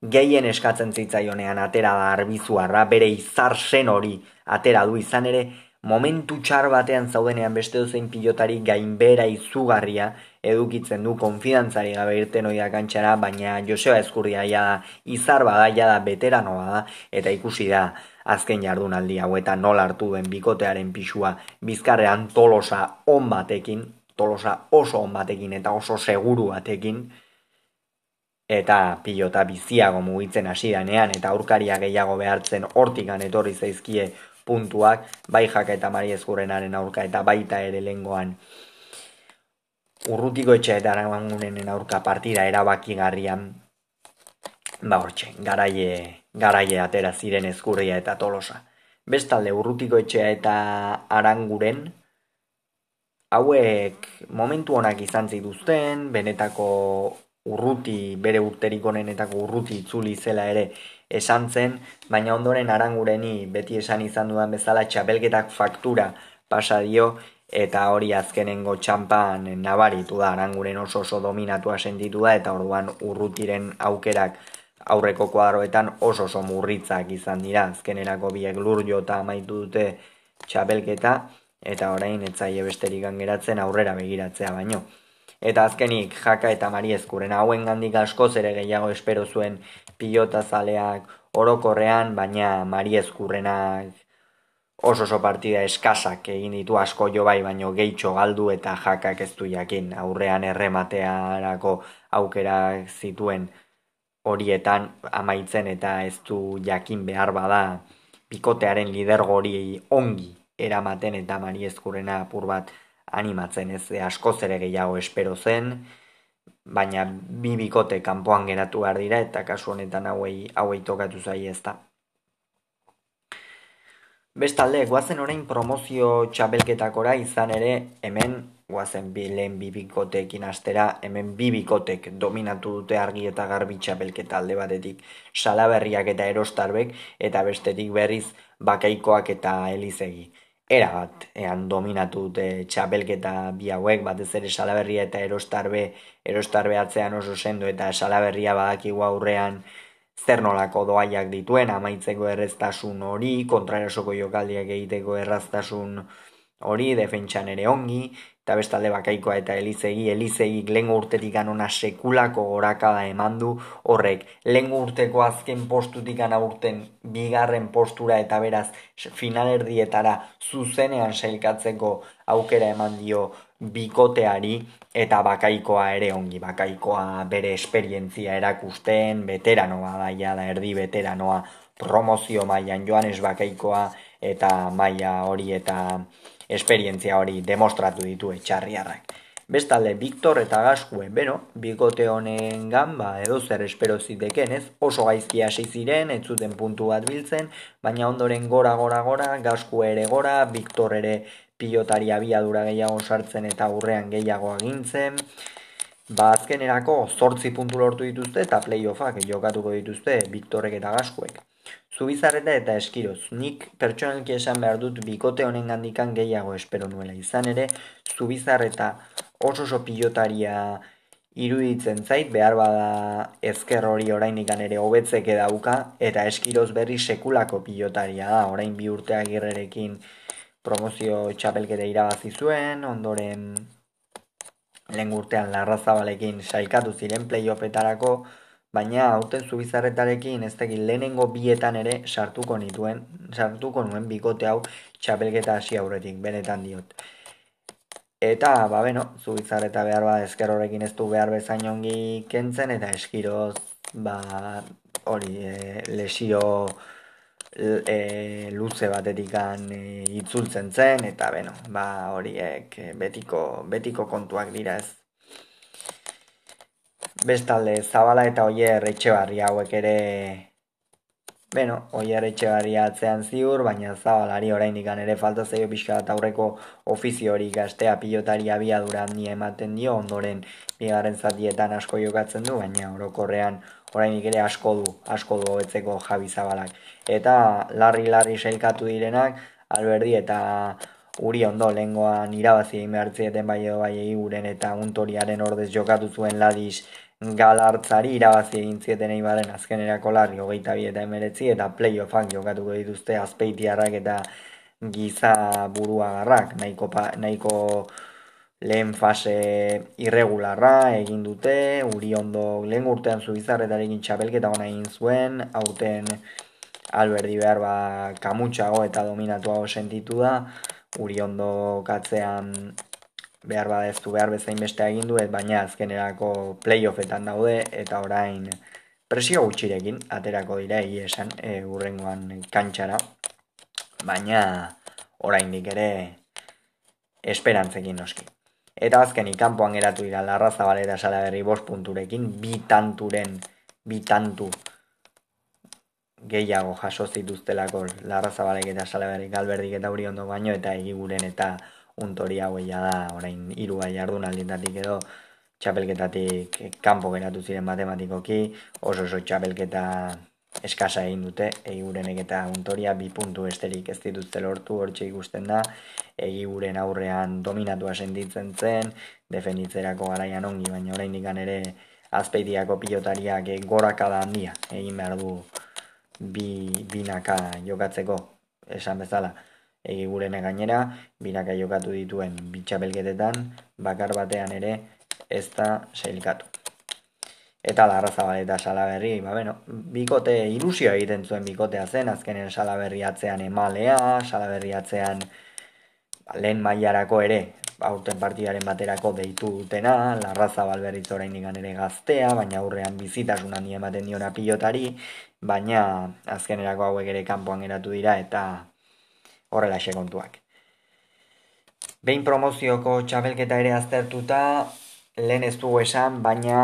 gehien 0.04 0.46
eskatzen 0.46 0.92
zitzaionean 0.92 1.60
atera 1.60 1.94
da 1.96 2.12
arbizuarra, 2.14 2.86
bere 2.92 3.08
izar 3.08 3.56
sen 3.58 3.90
hori 3.90 4.18
atera 4.46 4.86
du. 4.86 4.98
Izan 5.00 5.30
ere, 5.30 5.44
momentu 5.88 6.40
txar 6.44 6.70
batean 6.72 7.10
zaudenean 7.12 7.54
beste 7.56 7.80
duzein 7.80 8.10
pilotari 8.12 8.60
gainbera 8.66 9.26
izugarria 9.32 10.12
edukitzen 10.44 11.04
du. 11.04 11.16
Konfidantzari 11.20 11.94
gabe 11.96 12.18
irten 12.20 12.48
oida 12.52 12.70
kantxara, 12.72 13.16
baina 13.20 13.60
Joseba 13.68 14.00
Eskurria 14.04 14.44
ja 14.50 14.66
da, 14.68 14.78
izar 15.06 15.48
bada, 15.48 15.70
ja 15.76 15.88
da, 15.88 16.00
veterano 16.04 16.58
bada, 16.60 16.86
eta 17.12 17.32
ikusi 17.32 17.70
da, 17.72 17.88
azken 18.24 18.64
jardunaldi 18.64 19.20
hau 19.20 19.34
eta 19.40 19.56
nola 19.56 19.88
hartu 19.88 20.14
duen 20.14 20.30
bikotearen 20.32 20.94
pisua 20.96 21.36
bizkarrean 21.66 22.30
tolosa 22.34 22.86
on 23.08 23.30
batekin, 23.30 23.84
tolosa 24.16 24.58
oso 24.72 25.02
on 25.04 25.14
batekin 25.14 25.54
eta 25.60 25.72
oso 25.72 25.98
seguru 25.98 26.52
batekin, 26.52 27.04
eta 28.60 29.00
pilota 29.04 29.44
biziago 29.50 30.02
mugitzen 30.02 30.48
hasi 30.48 30.72
danean 30.72 31.12
eta 31.16 31.30
aurkaria 31.30 31.80
gehiago 31.80 32.18
behartzen 32.18 32.68
hortikan 32.74 33.22
etorri 33.22 33.54
zaizkie 33.54 34.12
puntuak, 34.46 35.08
bai 35.30 35.48
jaka 35.48 35.74
eta 35.74 35.90
mari 35.90 36.12
ezkurrenaren 36.12 36.76
aurka 36.76 37.04
eta 37.04 37.24
baita 37.24 37.62
ere 37.62 37.82
lengoan 37.82 38.36
urrutiko 40.10 40.54
etxe 40.60 40.78
eta 40.78 40.92
arabangunenen 40.92 41.70
aurka 41.70 42.02
partida 42.04 42.44
erabakigarrian 42.46 43.54
ba 44.84 45.00
hortxe, 45.00 45.32
garaie, 45.40 46.24
garaie 46.34 46.80
atera 46.80 47.14
ziren 47.14 47.46
ezkurria 47.46 47.98
eta 48.02 48.18
tolosa. 48.20 48.64
Bestalde 49.08 49.52
urrutiko 49.52 50.00
etxea 50.00 50.30
eta 50.36 50.56
aranguren, 51.10 51.86
hauek 53.34 54.08
momentu 54.30 54.78
honak 54.80 55.02
izan 55.02 55.30
zituzten, 55.30 56.10
benetako 56.16 56.68
urruti, 57.46 58.16
bere 58.16 58.40
urterik 58.40 58.86
onenetako 58.86 59.44
urruti 59.46 59.80
itzuli 59.82 60.16
zela 60.16 60.46
ere 60.52 60.64
esan 61.10 61.50
zen, 61.50 61.78
baina 62.10 62.36
ondoren 62.36 62.70
arangureni 62.70 63.34
beti 63.56 63.78
esan 63.82 64.02
izan 64.02 64.32
dudan 64.32 64.52
bezala 64.56 64.86
txapelketak 64.88 65.52
faktura 65.52 66.14
pasa 66.48 66.80
dio, 66.82 67.18
eta 67.64 67.84
hori 67.94 68.14
azkenengo 68.14 68.78
txampan 68.78 69.46
nabaritu 69.62 70.18
da, 70.22 70.32
aranguren 70.34 70.78
oso 70.86 71.02
oso 71.02 71.20
dominatua 71.22 71.78
sentitu 71.78 72.24
da, 72.26 72.36
eta 72.40 72.54
orduan 72.54 72.90
urrutiren 73.12 73.70
aukerak 73.92 74.40
aurreko 74.96 75.30
kuadroetan 75.36 75.94
oso 76.02 76.26
oso 76.26 76.42
murritzak 76.42 77.12
izan 77.12 77.44
dira, 77.46 77.68
azkenerako 77.76 78.34
biek 78.34 78.58
lur 78.58 78.84
jota 78.88 79.20
amaitu 79.20 79.64
dute 79.66 79.86
txapelketa, 80.48 81.14
eta 81.62 81.94
orain 81.96 82.24
etzaile 82.28 82.66
besterik 82.68 83.06
geratzen 83.20 83.60
aurrera 83.60 83.96
begiratzea 84.00 84.52
baino. 84.52 84.82
Eta 85.44 85.66
azkenik 85.68 86.14
jaka 86.24 86.52
eta 86.56 86.70
mari 86.72 86.94
ezkuren 86.96 87.34
hauen 87.36 87.66
gandik 87.68 87.96
asko 88.00 88.30
zere 88.30 88.54
gehiago 88.56 88.90
espero 88.94 89.26
zuen 89.26 89.58
pilota 89.98 90.42
zaleak 90.42 91.10
orokorrean, 91.42 92.16
baina 92.16 92.52
mari 92.66 92.96
ezkurrenak 93.02 94.04
oso 94.92 95.04
oso 95.04 95.20
partida 95.24 95.64
eskasak 95.64 96.30
egin 96.36 96.56
ditu 96.58 96.78
asko 96.78 97.08
jo 97.16 97.24
bai, 97.28 97.42
baino 97.44 97.72
gehitxo 97.76 98.14
galdu 98.16 98.50
eta 98.52 98.76
jakak 98.86 99.22
ez 99.26 99.32
du 99.40 99.46
jakin. 99.48 99.94
Aurrean 100.04 100.44
errematearako 100.44 101.74
aukerak 102.20 102.90
zituen 102.90 103.50
horietan 104.24 104.90
amaitzen 105.12 105.68
eta 105.68 106.04
ez 106.04 106.20
du 106.28 106.40
jakin 106.70 107.06
behar 107.06 107.32
bada. 107.32 107.62
Bikotearen 108.30 108.92
lidergori 108.96 109.82
ongi 109.90 110.32
eramaten 110.58 111.16
eta 111.16 111.40
mari 111.40 111.66
ezkurrena 111.72 112.22
apur 112.22 112.46
bat 112.46 112.72
animatzen 113.12 113.72
ez? 113.72 113.92
E, 113.92 114.02
asko 114.02 114.34
zere 114.34 114.60
gehiago 114.60 114.98
espero 114.98 115.36
zen, 115.36 115.74
baina 116.66 117.06
bi 117.46 117.56
bikote 117.58 118.02
kanpoan 118.02 118.46
geratu 118.48 118.84
behar 118.86 118.98
dira 118.98 119.20
eta 119.20 119.44
kasu 119.46 119.72
honetan 119.72 120.08
hauei, 120.08 120.48
hauei 120.56 120.82
tokatu 120.82 121.20
zai 121.20 121.48
ez 121.48 121.62
da. 121.64 121.76
Bestalde, 124.34 124.86
guazen 124.90 125.20
orain 125.20 125.46
promozio 125.46 126.08
txabelketakora 126.34 127.14
izan 127.22 127.52
ere 127.54 127.74
hemen 128.02 128.32
guazen 128.74 129.12
bi 129.14 129.28
lehen 129.30 129.60
bi 129.60 129.70
bikotekin 129.76 130.44
astera, 130.50 130.86
hemen 131.06 131.36
bi 131.38 131.52
bikotek 131.54 132.08
dominatu 132.24 132.72
dute 132.80 132.98
argi 132.98 133.28
eta 133.30 133.46
garbi 133.52 133.78
txabelketa 133.78 134.40
alde 134.40 134.56
batetik. 134.58 135.04
Salaberriak 135.44 136.10
eta 136.16 136.26
erostarbek 136.34 136.96
eta 137.30 137.44
bestetik 137.44 137.92
berriz 138.00 138.26
bakaikoak 138.72 139.30
eta 139.36 139.54
elizegi 139.76 140.32
era 140.70 140.90
bat 140.94 141.26
ean 141.36 141.68
dominatu 141.70 142.28
dute 142.28 142.66
txapelketa 142.66 143.52
bi 143.60 143.70
hauek, 143.76 144.04
batez 144.04 144.30
ere 144.40 144.50
salaberria 144.50 145.04
eta 145.08 145.20
erostarbe, 145.20 145.84
erostarbe 146.26 146.78
atzean 146.78 147.14
oso 147.20 147.36
sendo 147.36 147.68
eta 147.68 147.92
salaberria 147.94 148.56
badakigu 148.56 149.04
aurrean 149.04 149.62
zer 150.26 150.42
nolako 150.42 150.86
doaiak 150.86 151.30
dituen, 151.30 151.70
amaitzeko 151.70 152.28
erreztasun 152.32 153.02
hori, 153.02 153.34
kontrarasoko 153.50 154.14
jokaldiak 154.14 154.70
egiteko 154.78 155.18
erraztasun 155.18 155.98
hori, 156.70 156.94
defentsan 156.96 157.50
ere 157.54 157.68
ongi, 157.68 158.04
eta 158.44 158.58
bestalde 158.60 158.90
bakaikoa 158.92 159.38
eta 159.40 159.56
elizegi, 159.56 160.10
elizegi 160.12 160.66
lengo 160.76 160.98
urtetik 161.00 161.36
anona 161.40 161.70
sekulako 161.70 162.44
gorakada 162.50 163.06
eman 163.08 163.38
du, 163.40 163.54
horrek. 163.88 164.26
Lengo 164.46 164.82
urteko 164.84 165.24
azken 165.24 165.64
postutik 165.70 166.20
urten 166.20 166.84
bigarren 167.16 167.70
postura 167.70 168.20
eta 168.20 168.40
beraz 168.40 168.68
finalerdietara 168.98 170.20
zuzenean 170.42 171.14
sailkatzeko 171.14 172.04
aukera 172.36 172.68
eman 172.76 173.00
dio 173.00 173.32
bikoteari 173.60 174.60
eta 174.94 175.24
bakaikoa 175.24 175.92
ere 175.96 176.12
ongi, 176.14 176.40
bakaikoa 176.40 177.24
bere 177.30 177.54
esperientzia 177.54 178.36
erakusten, 178.36 179.26
veteranoa 179.26 179.98
daia 179.98 180.36
da 180.36 180.46
erdi 180.52 180.74
veteranoa 180.76 181.44
promozio 181.80 182.46
mailan 182.46 182.86
joan 182.88 183.06
ez 183.06 183.20
bakaikoa 183.22 183.88
eta 184.22 184.70
maila 184.70 185.24
hori 185.30 185.54
eta 185.54 185.78
esperientzia 186.48 187.18
hori 187.18 187.42
demostratu 187.42 188.06
ditu 188.06 188.32
etxarriarrak. 188.32 189.14
Bestalde, 189.54 189.94
Victor 190.00 190.40
eta 190.40 190.62
Gaskue, 190.64 191.10
beno, 191.12 191.34
bikote 191.54 192.06
honen 192.08 192.70
gamba 192.72 193.10
edo 193.22 193.42
zer 193.42 193.62
espero 193.66 193.98
ziteken, 194.00 194.54
ez? 194.56 194.64
Oso 194.80 195.04
gaizki 195.10 195.44
hasi 195.44 195.66
ziren, 195.68 196.14
ez 196.16 196.24
zuten 196.24 196.56
puntu 196.56 196.88
bat 196.94 197.04
biltzen, 197.10 197.50
baina 197.84 198.08
ondoren 198.08 198.48
gora, 198.48 198.74
gora, 198.80 199.02
gora, 199.04 199.28
Gaskue 199.44 199.92
ere 199.92 200.08
gora, 200.08 200.38
Victor 200.46 200.96
ere 201.02 201.14
pilotari 201.60 202.10
abiadura 202.12 202.64
gehiago 202.70 203.00
sartzen 203.04 203.46
eta 203.52 203.68
urrean 203.68 204.10
gehiago 204.16 204.54
agintzen. 204.56 205.20
Ba, 206.10 206.32
azkenerako, 206.32 206.96
zortzi 207.18 207.52
puntu 207.52 207.80
lortu 207.84 208.08
dituzte 208.08 208.48
eta 208.48 208.64
playoffak 208.64 209.20
jokatuko 209.28 209.76
dituzte 209.76 210.22
Victorek 210.32 210.80
eta 210.80 210.96
Gaskuek. 210.98 211.44
Zubizarreta 211.98 212.56
eta 212.58 212.76
eskiroz, 212.80 213.20
nik 213.38 213.68
pertsonalki 213.78 214.34
esan 214.34 214.62
behar 214.64 214.80
dut 214.82 215.04
bikote 215.06 215.46
honen 215.46 215.68
gandikan 215.70 216.16
gehiago 216.18 216.56
espero 216.56 216.88
nuela. 216.90 217.14
Izan 217.14 217.50
ere, 217.52 217.68
zubizarreta 218.18 218.90
oso 219.40 219.64
oso 219.68 219.84
pilotaria 219.86 220.56
iruditzen 221.36 222.04
zait, 222.06 222.32
behar 222.34 222.56
bada 222.58 222.88
ezker 223.42 223.86
hori 223.86 224.12
orain 224.12 224.38
ere 224.38 224.78
hobetzeke 224.78 225.36
dauka, 225.36 225.96
eta 226.00 226.26
eskiroz 226.30 226.72
berri 226.72 226.98
sekulako 226.98 227.64
pilotaria 227.64 228.28
da, 228.30 228.48
orain 228.48 228.76
bi 228.78 228.90
urteak 228.90 229.30
irrerekin 229.30 230.00
promozio 230.64 231.32
txapelkete 231.34 231.88
irabazi 231.90 232.32
zuen, 232.32 232.84
ondoren 232.86 233.56
lehen 234.94 235.12
urtean 235.14 235.52
larrazabalekin 235.52 236.42
saikatu 236.42 236.94
ziren 236.94 237.28
playoffetarako, 237.28 238.14
baina 238.74 239.08
hauten 239.16 239.44
zubizarretarekin 239.50 240.44
ez 240.48 240.54
dakit 240.60 240.80
lehenengo 240.90 241.28
bietan 241.34 241.76
ere 241.82 241.98
sartuko 242.08 242.58
nituen, 242.58 243.02
sartuko 243.38 243.84
nuen 243.90 244.08
bikote 244.10 244.48
hau 244.50 244.62
txapelketa 245.00 245.58
hasi 245.60 245.78
aurretik, 245.82 246.18
benetan 246.24 246.64
diot. 246.66 246.96
Eta, 248.24 248.54
ba, 248.72 248.80
beno, 248.86 249.04
zubizarreta 249.20 249.84
behar 249.84 250.06
ba, 250.08 250.16
ezker 250.24 250.52
horrekin 250.54 250.86
ez 250.88 250.94
du 250.98 251.10
behar 251.12 251.30
bezain 251.34 251.66
ongi 251.68 251.98
kentzen, 252.32 252.72
eta 252.78 252.90
eskiroz, 252.98 253.54
ba, 254.08 254.18
hori, 255.12 255.36
e, 255.44 255.84
lesio 255.92 256.42
e, 257.54 258.50
luze 258.56 258.90
batetikan 258.90 259.68
e, 259.76 259.84
itzultzen 260.22 260.72
zen, 260.72 261.06
eta, 261.12 261.30
beno, 261.36 261.54
ba, 261.78 261.86
horiek 262.16 262.80
betiko, 263.06 263.44
betiko 263.76 264.08
kontuak 264.16 264.56
dira 264.56 264.80
ez 264.80 265.03
Bestalde, 267.26 267.82
Zabala 267.84 268.26
eta 268.28 268.44
Oier 268.50 268.84
Etxebarri 268.84 269.38
hauek 269.40 269.70
ere 269.78 269.92
Beno, 271.56 271.78
Oier 271.96 272.26
Etxebarri 272.28 272.74
atzean 272.82 273.22
ziur, 273.24 273.62
baina 273.64 273.94
Zabalari 273.96 274.50
oraindik 274.52 274.90
ere 274.92 275.16
falta 275.22 275.46
zaio 275.46 275.70
pixka 275.72 276.02
bat 276.02 276.10
aurreko 276.10 276.48
ofizio 276.96 277.34
hori 277.34 277.50
gaztea 277.58 277.94
pilotari 278.02 278.50
abiadura 278.50 279.06
handi 279.08 279.30
ematen 279.36 279.76
dio, 279.76 279.94
ondoren 279.96 280.42
bigarren 280.80 281.16
zatietan 281.16 281.72
asko 281.78 282.02
jokatzen 282.02 282.44
du, 282.44 282.58
baina 282.58 282.92
orokorrean 282.96 283.62
oraindik 283.94 284.26
ere 284.34 284.42
asko 284.42 284.74
du, 284.82 284.96
asko 285.08 285.38
du 285.40 285.52
hobetzeko 285.54 286.00
Javi 286.10 286.28
Zabalak. 286.28 286.76
Eta 287.08 287.38
larri-larri 287.72 288.36
sailkatu 288.38 288.92
direnak, 288.92 289.40
Alberdi 289.70 290.18
eta 290.20 290.42
Uri 291.22 291.44
ondo 291.46 291.68
lengoan 291.70 292.32
irabazi 292.34 292.80
egin 292.80 292.94
behartzieten 292.96 293.46
bai 293.46 293.60
edo 293.64 293.76
bai 293.84 293.92
eguren 294.02 294.48
eta 294.50 294.72
untoriaren 294.86 295.44
ordez 295.46 295.68
jokatu 295.76 296.08
zuen 296.10 296.40
ladis 296.40 296.80
galartzari 297.40 298.16
irabazi 298.18 298.60
egin 298.60 298.80
zieten 298.82 299.12
eibaren 299.16 299.52
azkenerako 299.56 300.12
larri 300.12 300.40
hogeita 300.44 300.76
bi 300.80 300.88
eta 300.90 301.04
emeretzi 301.08 301.50
eta 301.54 301.70
playoffak 301.78 302.32
jokatuko 302.34 302.74
dituzte 302.78 303.18
azpeitiarrak 303.18 304.00
eta 304.02 304.18
giza 304.92 305.34
buruagarrak 305.76 306.56
nahiko, 306.60 306.90
nahiko 307.18 307.54
lehen 308.62 308.94
fase 308.94 309.36
irregularra 309.98 310.76
egin 311.00 311.24
dute, 311.24 311.84
uri 311.96 312.14
ondo 312.16 312.64
lehen 312.66 312.88
urtean 312.88 313.22
zubizarretarekin 313.22 314.02
txapelketa 314.02 314.52
hona 314.54 314.68
egin 314.68 314.88
zuen, 314.88 315.42
aurten 315.54 316.08
alberdi 316.94 317.38
behar 317.42 317.60
ba 317.60 317.76
kamutxago 318.22 318.84
eta 318.88 319.04
dominatuago 319.08 319.68
sentitu 319.68 320.20
da, 320.24 320.34
uri 321.00 321.20
ondo 321.22 321.84
katzean 321.88 322.52
behar 323.44 323.68
ba 323.68 323.88
ez 323.88 324.00
du 324.02 324.12
behar 324.12 324.32
bezain 324.32 324.60
beste 324.60 324.86
egin 324.88 325.08
du, 325.08 325.18
baina 325.32 325.62
azkenerako 325.62 326.58
playoffetan 326.64 327.26
daude 327.26 327.64
eta 327.72 328.00
orain 328.02 328.48
presio 329.08 329.44
gutxirekin 329.46 330.00
aterako 330.10 330.58
dira 330.62 330.80
egia 330.82 331.06
esan 331.06 331.30
e, 331.38 331.64
urrengoan 331.66 332.42
kantxara, 332.52 332.98
baina 334.06 334.40
oraindik 335.20 335.68
ere 335.76 335.90
esperantzekin 337.24 338.00
noski. 338.00 338.26
Eta 338.74 339.02
azkenik 339.06 339.38
kanpoan 339.38 339.78
geratu 339.78 340.04
dira 340.04 340.24
Larra 340.26 340.50
Zabaleta 340.52 340.98
Salaberri 340.98 341.44
bost 341.44 341.66
punturekin, 341.68 342.32
bi 342.42 342.58
tanturen, 342.68 343.38
bi 343.86 344.00
tantu 344.02 344.50
gehiago 346.28 346.74
jaso 346.80 347.08
zituztelako 347.08 347.86
Larra 348.08 348.32
Zabalek 348.32 348.72
eta 348.74 348.86
Salaberri 348.86 349.30
galberdik 349.30 349.78
eta 349.80 349.92
hori 349.92 350.08
ondo 350.08 350.26
baino, 350.28 350.54
eta 350.56 350.74
egiguren 350.80 351.24
eta 351.28 351.58
untori 352.02 352.40
haueia 352.40 352.82
da, 352.82 352.98
orain 353.16 353.52
hiru 353.56 353.80
gai 353.82 353.94
jardun 353.94 354.26
aldintatik 354.26 354.78
edo, 354.82 355.00
txapelketatik 355.62 356.58
kanpo 356.84 357.12
geratu 357.14 357.42
ziren 357.42 357.64
matematikoki, 357.64 358.40
oso 358.82 359.06
oso 359.06 359.20
txapelketa 359.22 359.84
eskasa 360.64 361.06
egin 361.08 361.24
dute, 361.26 361.50
egigurenek 361.66 362.20
eta 362.26 362.44
untoria 362.52 362.94
bi 362.98 363.10
puntu 363.10 363.46
esterik 363.50 363.90
ez 363.90 364.00
dituzte 364.04 364.42
lortu 364.44 364.78
hortxe 364.82 365.08
ikusten 365.08 365.48
da, 365.50 365.62
egiguren 366.18 366.78
aurrean 366.78 367.40
dominatua 367.46 367.96
sentitzen 367.96 368.54
zen, 368.54 368.92
defenditzerako 369.30 370.12
garaian 370.14 370.46
ongi, 370.46 370.70
baina 370.70 370.94
orain 370.98 371.14
dikan 371.14 371.40
ere 371.42 371.58
azpeitiako 372.14 372.78
pilotariak 372.82 373.50
goraka 373.66 374.10
da 374.10 374.22
handia, 374.26 374.54
egin 374.72 374.98
behar 374.98 375.18
du 375.18 375.40
bi, 376.20 376.70
binaka 376.92 377.38
jokatzeko, 377.66 378.18
esan 378.78 379.02
bezala, 379.02 379.34
egigurene 379.84 380.42
gainera, 380.42 380.82
binaka 381.20 381.56
jokatu 381.60 381.92
dituen 381.92 382.36
bitxapelketetan, 382.56 383.40
bakar 383.78 384.16
batean 384.16 384.52
ere 384.52 384.76
ez 385.30 385.48
da 385.56 385.70
seilkatu 385.94 386.54
eta 387.64 387.88
larra 387.88 388.12
zabaleta 388.12 388.58
salaberri, 388.60 389.22
ba, 389.22 389.32
bueno, 389.32 389.56
bikote 389.68 390.36
ilusio 390.52 390.92
egiten 390.92 391.24
zuen 391.24 391.46
bikotea 391.48 391.86
zen, 391.88 392.10
azkenen 392.12 392.52
salaberri 392.52 393.04
atzean 393.08 393.42
emalea, 393.42 394.20
salaberri 394.28 394.74
atzean 394.76 395.24
ba, 396.26 396.36
lehen 396.44 396.60
mailarako 396.62 397.22
ere, 397.24 397.40
aurten 397.80 398.20
partidaren 398.20 398.66
baterako 398.68 399.14
deitu 399.16 399.52
dutena, 399.62 399.96
larra 400.20 400.50
zabalberriz 400.50 401.08
orain 401.12 401.36
ere 401.36 401.74
gaztea, 401.74 402.34
baina 402.36 402.60
aurrean 402.60 402.98
bizitasun 402.98 403.54
handi 403.56 403.74
ematen 403.80 404.06
diona 404.06 404.32
pilotari, 404.36 404.98
baina 405.42 406.12
azkenerako 406.26 406.84
hauek 406.84 407.08
ere 407.08 407.24
kanpoan 407.24 407.62
geratu 407.62 407.92
dira 407.92 408.20
eta 408.20 408.44
horrela 409.54 409.78
kontuak. 409.94 410.40
Behin 412.04 412.24
promozioko 412.24 413.02
txabelketa 413.08 413.60
ere 413.64 413.72
aztertuta, 413.74 414.68
lehen 415.18 415.44
ez 415.44 415.56
dugu 415.62 415.80
esan, 415.80 416.22
baina 416.26 416.64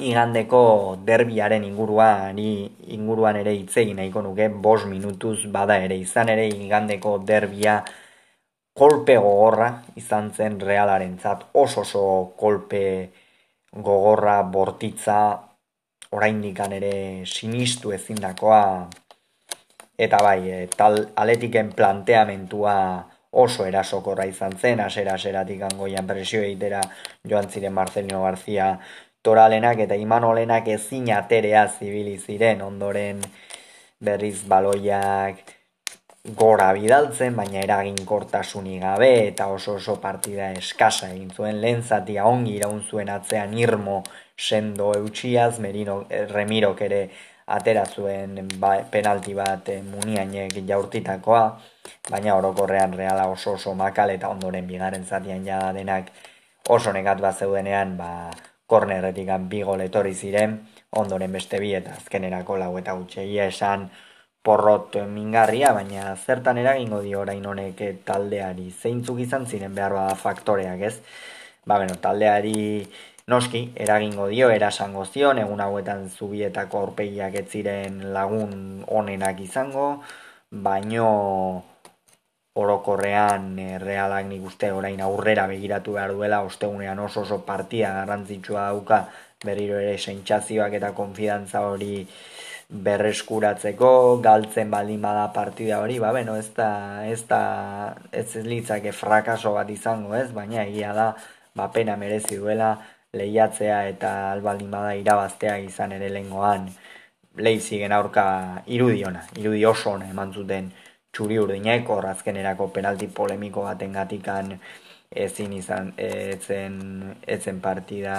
igandeko 0.00 0.96
derbiaren 1.04 1.64
inguruan 1.64 2.38
inguruan 2.40 3.36
ere 3.36 3.52
hitz 3.58 3.76
egin 3.82 3.98
nahiko 4.00 4.22
nuke 4.24 4.48
5 4.48 4.88
minutuz 4.88 5.44
bada 5.56 5.76
ere 5.84 5.98
izan 6.00 6.32
ere 6.32 6.46
igandeko 6.48 7.18
derbia 7.30 7.74
kolpe 8.80 9.16
gogorra 9.20 9.68
izan 10.00 10.30
zen 10.32 10.58
realarentzat 10.70 11.44
oso 11.64 11.82
oso 11.84 12.04
kolpe 12.42 12.82
gogorra 13.88 14.40
bortitza 14.42 15.18
oraindik 16.16 16.60
ere 16.78 16.94
sinistu 17.26 17.92
ezindakoa 17.92 18.62
eta 20.00 20.20
bai 20.24 20.40
e, 20.48 20.60
tal 20.76 20.96
aletiken 21.20 21.72
planteamentua 21.76 22.76
oso 23.30 23.66
erasokorra 23.66 24.26
izan 24.26 24.56
zen, 24.58 24.80
asera 24.80 25.14
aseratik 25.14 25.62
angoian 25.68 26.06
presio 26.06 26.40
egitera 26.42 26.80
joan 27.28 27.48
ziren 27.50 27.76
Marcelino 27.76 28.22
García 28.24 28.72
toralenak 29.22 29.84
eta 29.86 29.94
imanolenak 29.94 30.68
ezin 30.68 31.12
aterea 31.14 31.68
zibili 31.68 32.16
ziren. 32.18 32.62
Ondoren 32.62 33.20
berriz 34.00 34.40
baloiak 34.48 35.44
gora 36.36 36.72
bidaltzen, 36.76 37.36
baina 37.36 37.60
eragin 37.64 38.00
kortasuni 38.06 38.78
gabe 38.80 39.10
eta 39.28 39.46
oso 39.52 39.76
oso 39.76 39.96
partida 40.00 40.50
eskasa 40.52 41.10
egin 41.12 41.30
zuen. 41.30 41.60
Lehen 41.60 41.82
ongi 42.24 42.56
iraun 42.56 42.82
zuen 42.82 43.08
atzean 43.08 43.56
irmo 43.56 44.02
sendo 44.36 44.92
eutxiaz, 44.94 45.58
Merino, 45.60 46.06
eh, 46.08 46.26
Remirok 46.26 46.80
ere 46.80 47.10
atera 47.56 47.84
zuen 47.86 48.48
ba, 48.62 48.76
penalti 48.90 49.34
bat 49.34 49.68
e, 49.68 49.80
muniainek 49.82 50.58
jaurtitakoa, 50.68 51.44
baina 52.10 52.36
orokorrean 52.36 52.94
reala 52.94 53.26
oso 53.32 53.56
oso 53.58 53.74
makal 53.74 54.10
eta 54.14 54.30
ondoren 54.30 54.66
bigaren 54.66 55.04
zatian 55.04 55.44
jada 55.46 55.72
denak 55.76 56.12
oso 56.68 56.92
negat 56.92 57.20
bat 57.20 57.38
zeudenean, 57.38 57.96
ba, 57.98 58.30
kornerretik 58.70 59.32
bi 59.50 59.62
gol 59.66 59.82
etorri 59.82 60.14
ziren, 60.14 60.60
ondoren 61.02 61.32
beste 61.32 61.58
bi 61.58 61.74
eta 61.74 61.96
azkenerako 61.98 62.56
lau 62.62 62.76
eta 62.78 62.94
gutxegia 62.98 63.48
esan 63.50 63.88
porrot 64.46 64.96
mingarria, 65.10 65.72
baina 65.76 66.14
zertan 66.16 66.58
eragingo 66.62 67.00
dio 67.02 67.20
orain 67.24 67.44
honek 67.46 67.82
taldeari 68.06 68.70
zeintzuk 68.70 69.18
izan 69.26 69.46
ziren 69.46 69.74
behar 69.74 69.92
bada 69.98 70.14
faktoreak 70.14 70.86
ez. 70.90 70.96
Ba, 71.66 71.76
bueno, 71.76 71.98
taldeari 72.00 72.86
noski 73.30 73.62
eragingo 73.86 74.26
dio, 74.32 74.50
erasango 74.50 75.04
zion, 75.06 75.38
egun 75.38 75.60
hauetan 75.64 76.08
zubietako 76.10 76.84
aurpegiak 76.84 77.36
ez 77.42 77.46
ziren 77.48 78.00
lagun 78.14 78.84
onenak 79.00 79.40
izango, 79.46 79.88
baino 80.50 81.08
orokorrean 82.60 83.54
e, 83.58 83.78
realak 83.78 84.26
nik 84.26 84.44
uste 84.50 84.72
orain 84.74 85.00
aurrera 85.06 85.46
begiratu 85.50 85.94
behar 85.96 86.14
duela, 86.18 86.42
ostegunean 86.46 86.98
oso 86.98 87.22
oso 87.22 87.40
partia 87.46 87.92
garrantzitsua 88.00 88.66
dauka 88.72 89.04
berriro 89.44 89.78
ere 89.80 89.96
sentsazioak 89.98 90.74
eta 90.80 90.92
konfidantza 90.96 91.62
hori 91.70 92.04
berreskuratzeko, 92.70 93.90
galtzen 94.22 94.70
baldin 94.70 95.00
bada 95.02 95.24
partida 95.34 95.80
hori, 95.82 95.98
ba, 96.02 96.12
beno, 96.14 96.36
ez 96.38 96.50
da, 96.54 96.70
ez 97.06 97.22
da, 97.30 97.40
ez 98.12 98.28
litzake 98.46 98.92
frakaso 98.94 99.54
bat 99.56 99.70
izango, 99.74 100.14
ez, 100.14 100.28
baina 100.34 100.62
egia 100.62 100.92
da, 100.94 101.08
ba, 101.58 101.66
pena 101.74 101.96
merezi 101.98 102.38
duela, 102.38 102.76
lehiatzea 103.14 103.80
eta 103.88 104.10
albaldin 104.32 104.70
bada 104.70 104.92
irabaztea 104.94 105.56
izan 105.64 105.92
ere 105.92 106.10
lengoan, 106.12 106.68
lehizigen 107.36 107.92
aurka 107.92 108.24
irudiona, 108.66 109.24
irudi 109.38 109.64
oso 109.66 109.94
ona 109.96 110.08
eman 110.10 110.32
zuten, 110.32 110.70
txuri 111.12 111.38
urdinek, 111.42 111.88
hor 111.90 112.06
azkenerako 112.12 112.68
penalti 112.76 113.08
polemiko 113.08 113.64
baten 113.66 113.92
gatikan 113.98 114.54
ezin 115.10 115.52
izan, 115.52 115.92
etzen, 115.98 116.78
etzen 117.26 117.60
partida, 117.60 118.16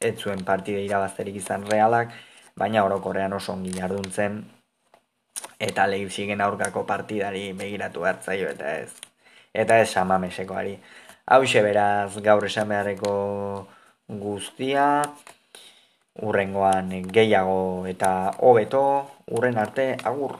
etzuen 0.00 0.44
partida 0.46 0.80
irabazterik 0.86 1.40
izan 1.42 1.66
realak, 1.70 2.14
baina 2.56 2.84
orokorrean 2.86 3.32
oso 3.32 3.52
ongi 3.52 3.74
jarduntzen, 3.74 4.40
eta 5.60 5.86
lehipsigen 5.90 6.40
aurkako 6.40 6.84
partidari 6.88 7.52
begiratu 7.52 8.04
hartzaio 8.08 8.48
eta 8.54 8.74
ez. 8.84 8.90
Eta 9.54 9.78
ez 9.82 9.88
samamesekoari. 9.90 10.76
Hau 11.26 11.42
beraz 11.44 12.18
gaur 12.24 12.44
esan 12.46 12.68
beharreko 12.68 13.12
guztia, 14.22 14.86
urrengoan 16.28 16.90
gehiago 17.16 17.86
eta 17.86 18.10
hobeto, 18.38 18.82
urren 19.38 19.58
arte, 19.58 19.86
agur! 20.12 20.36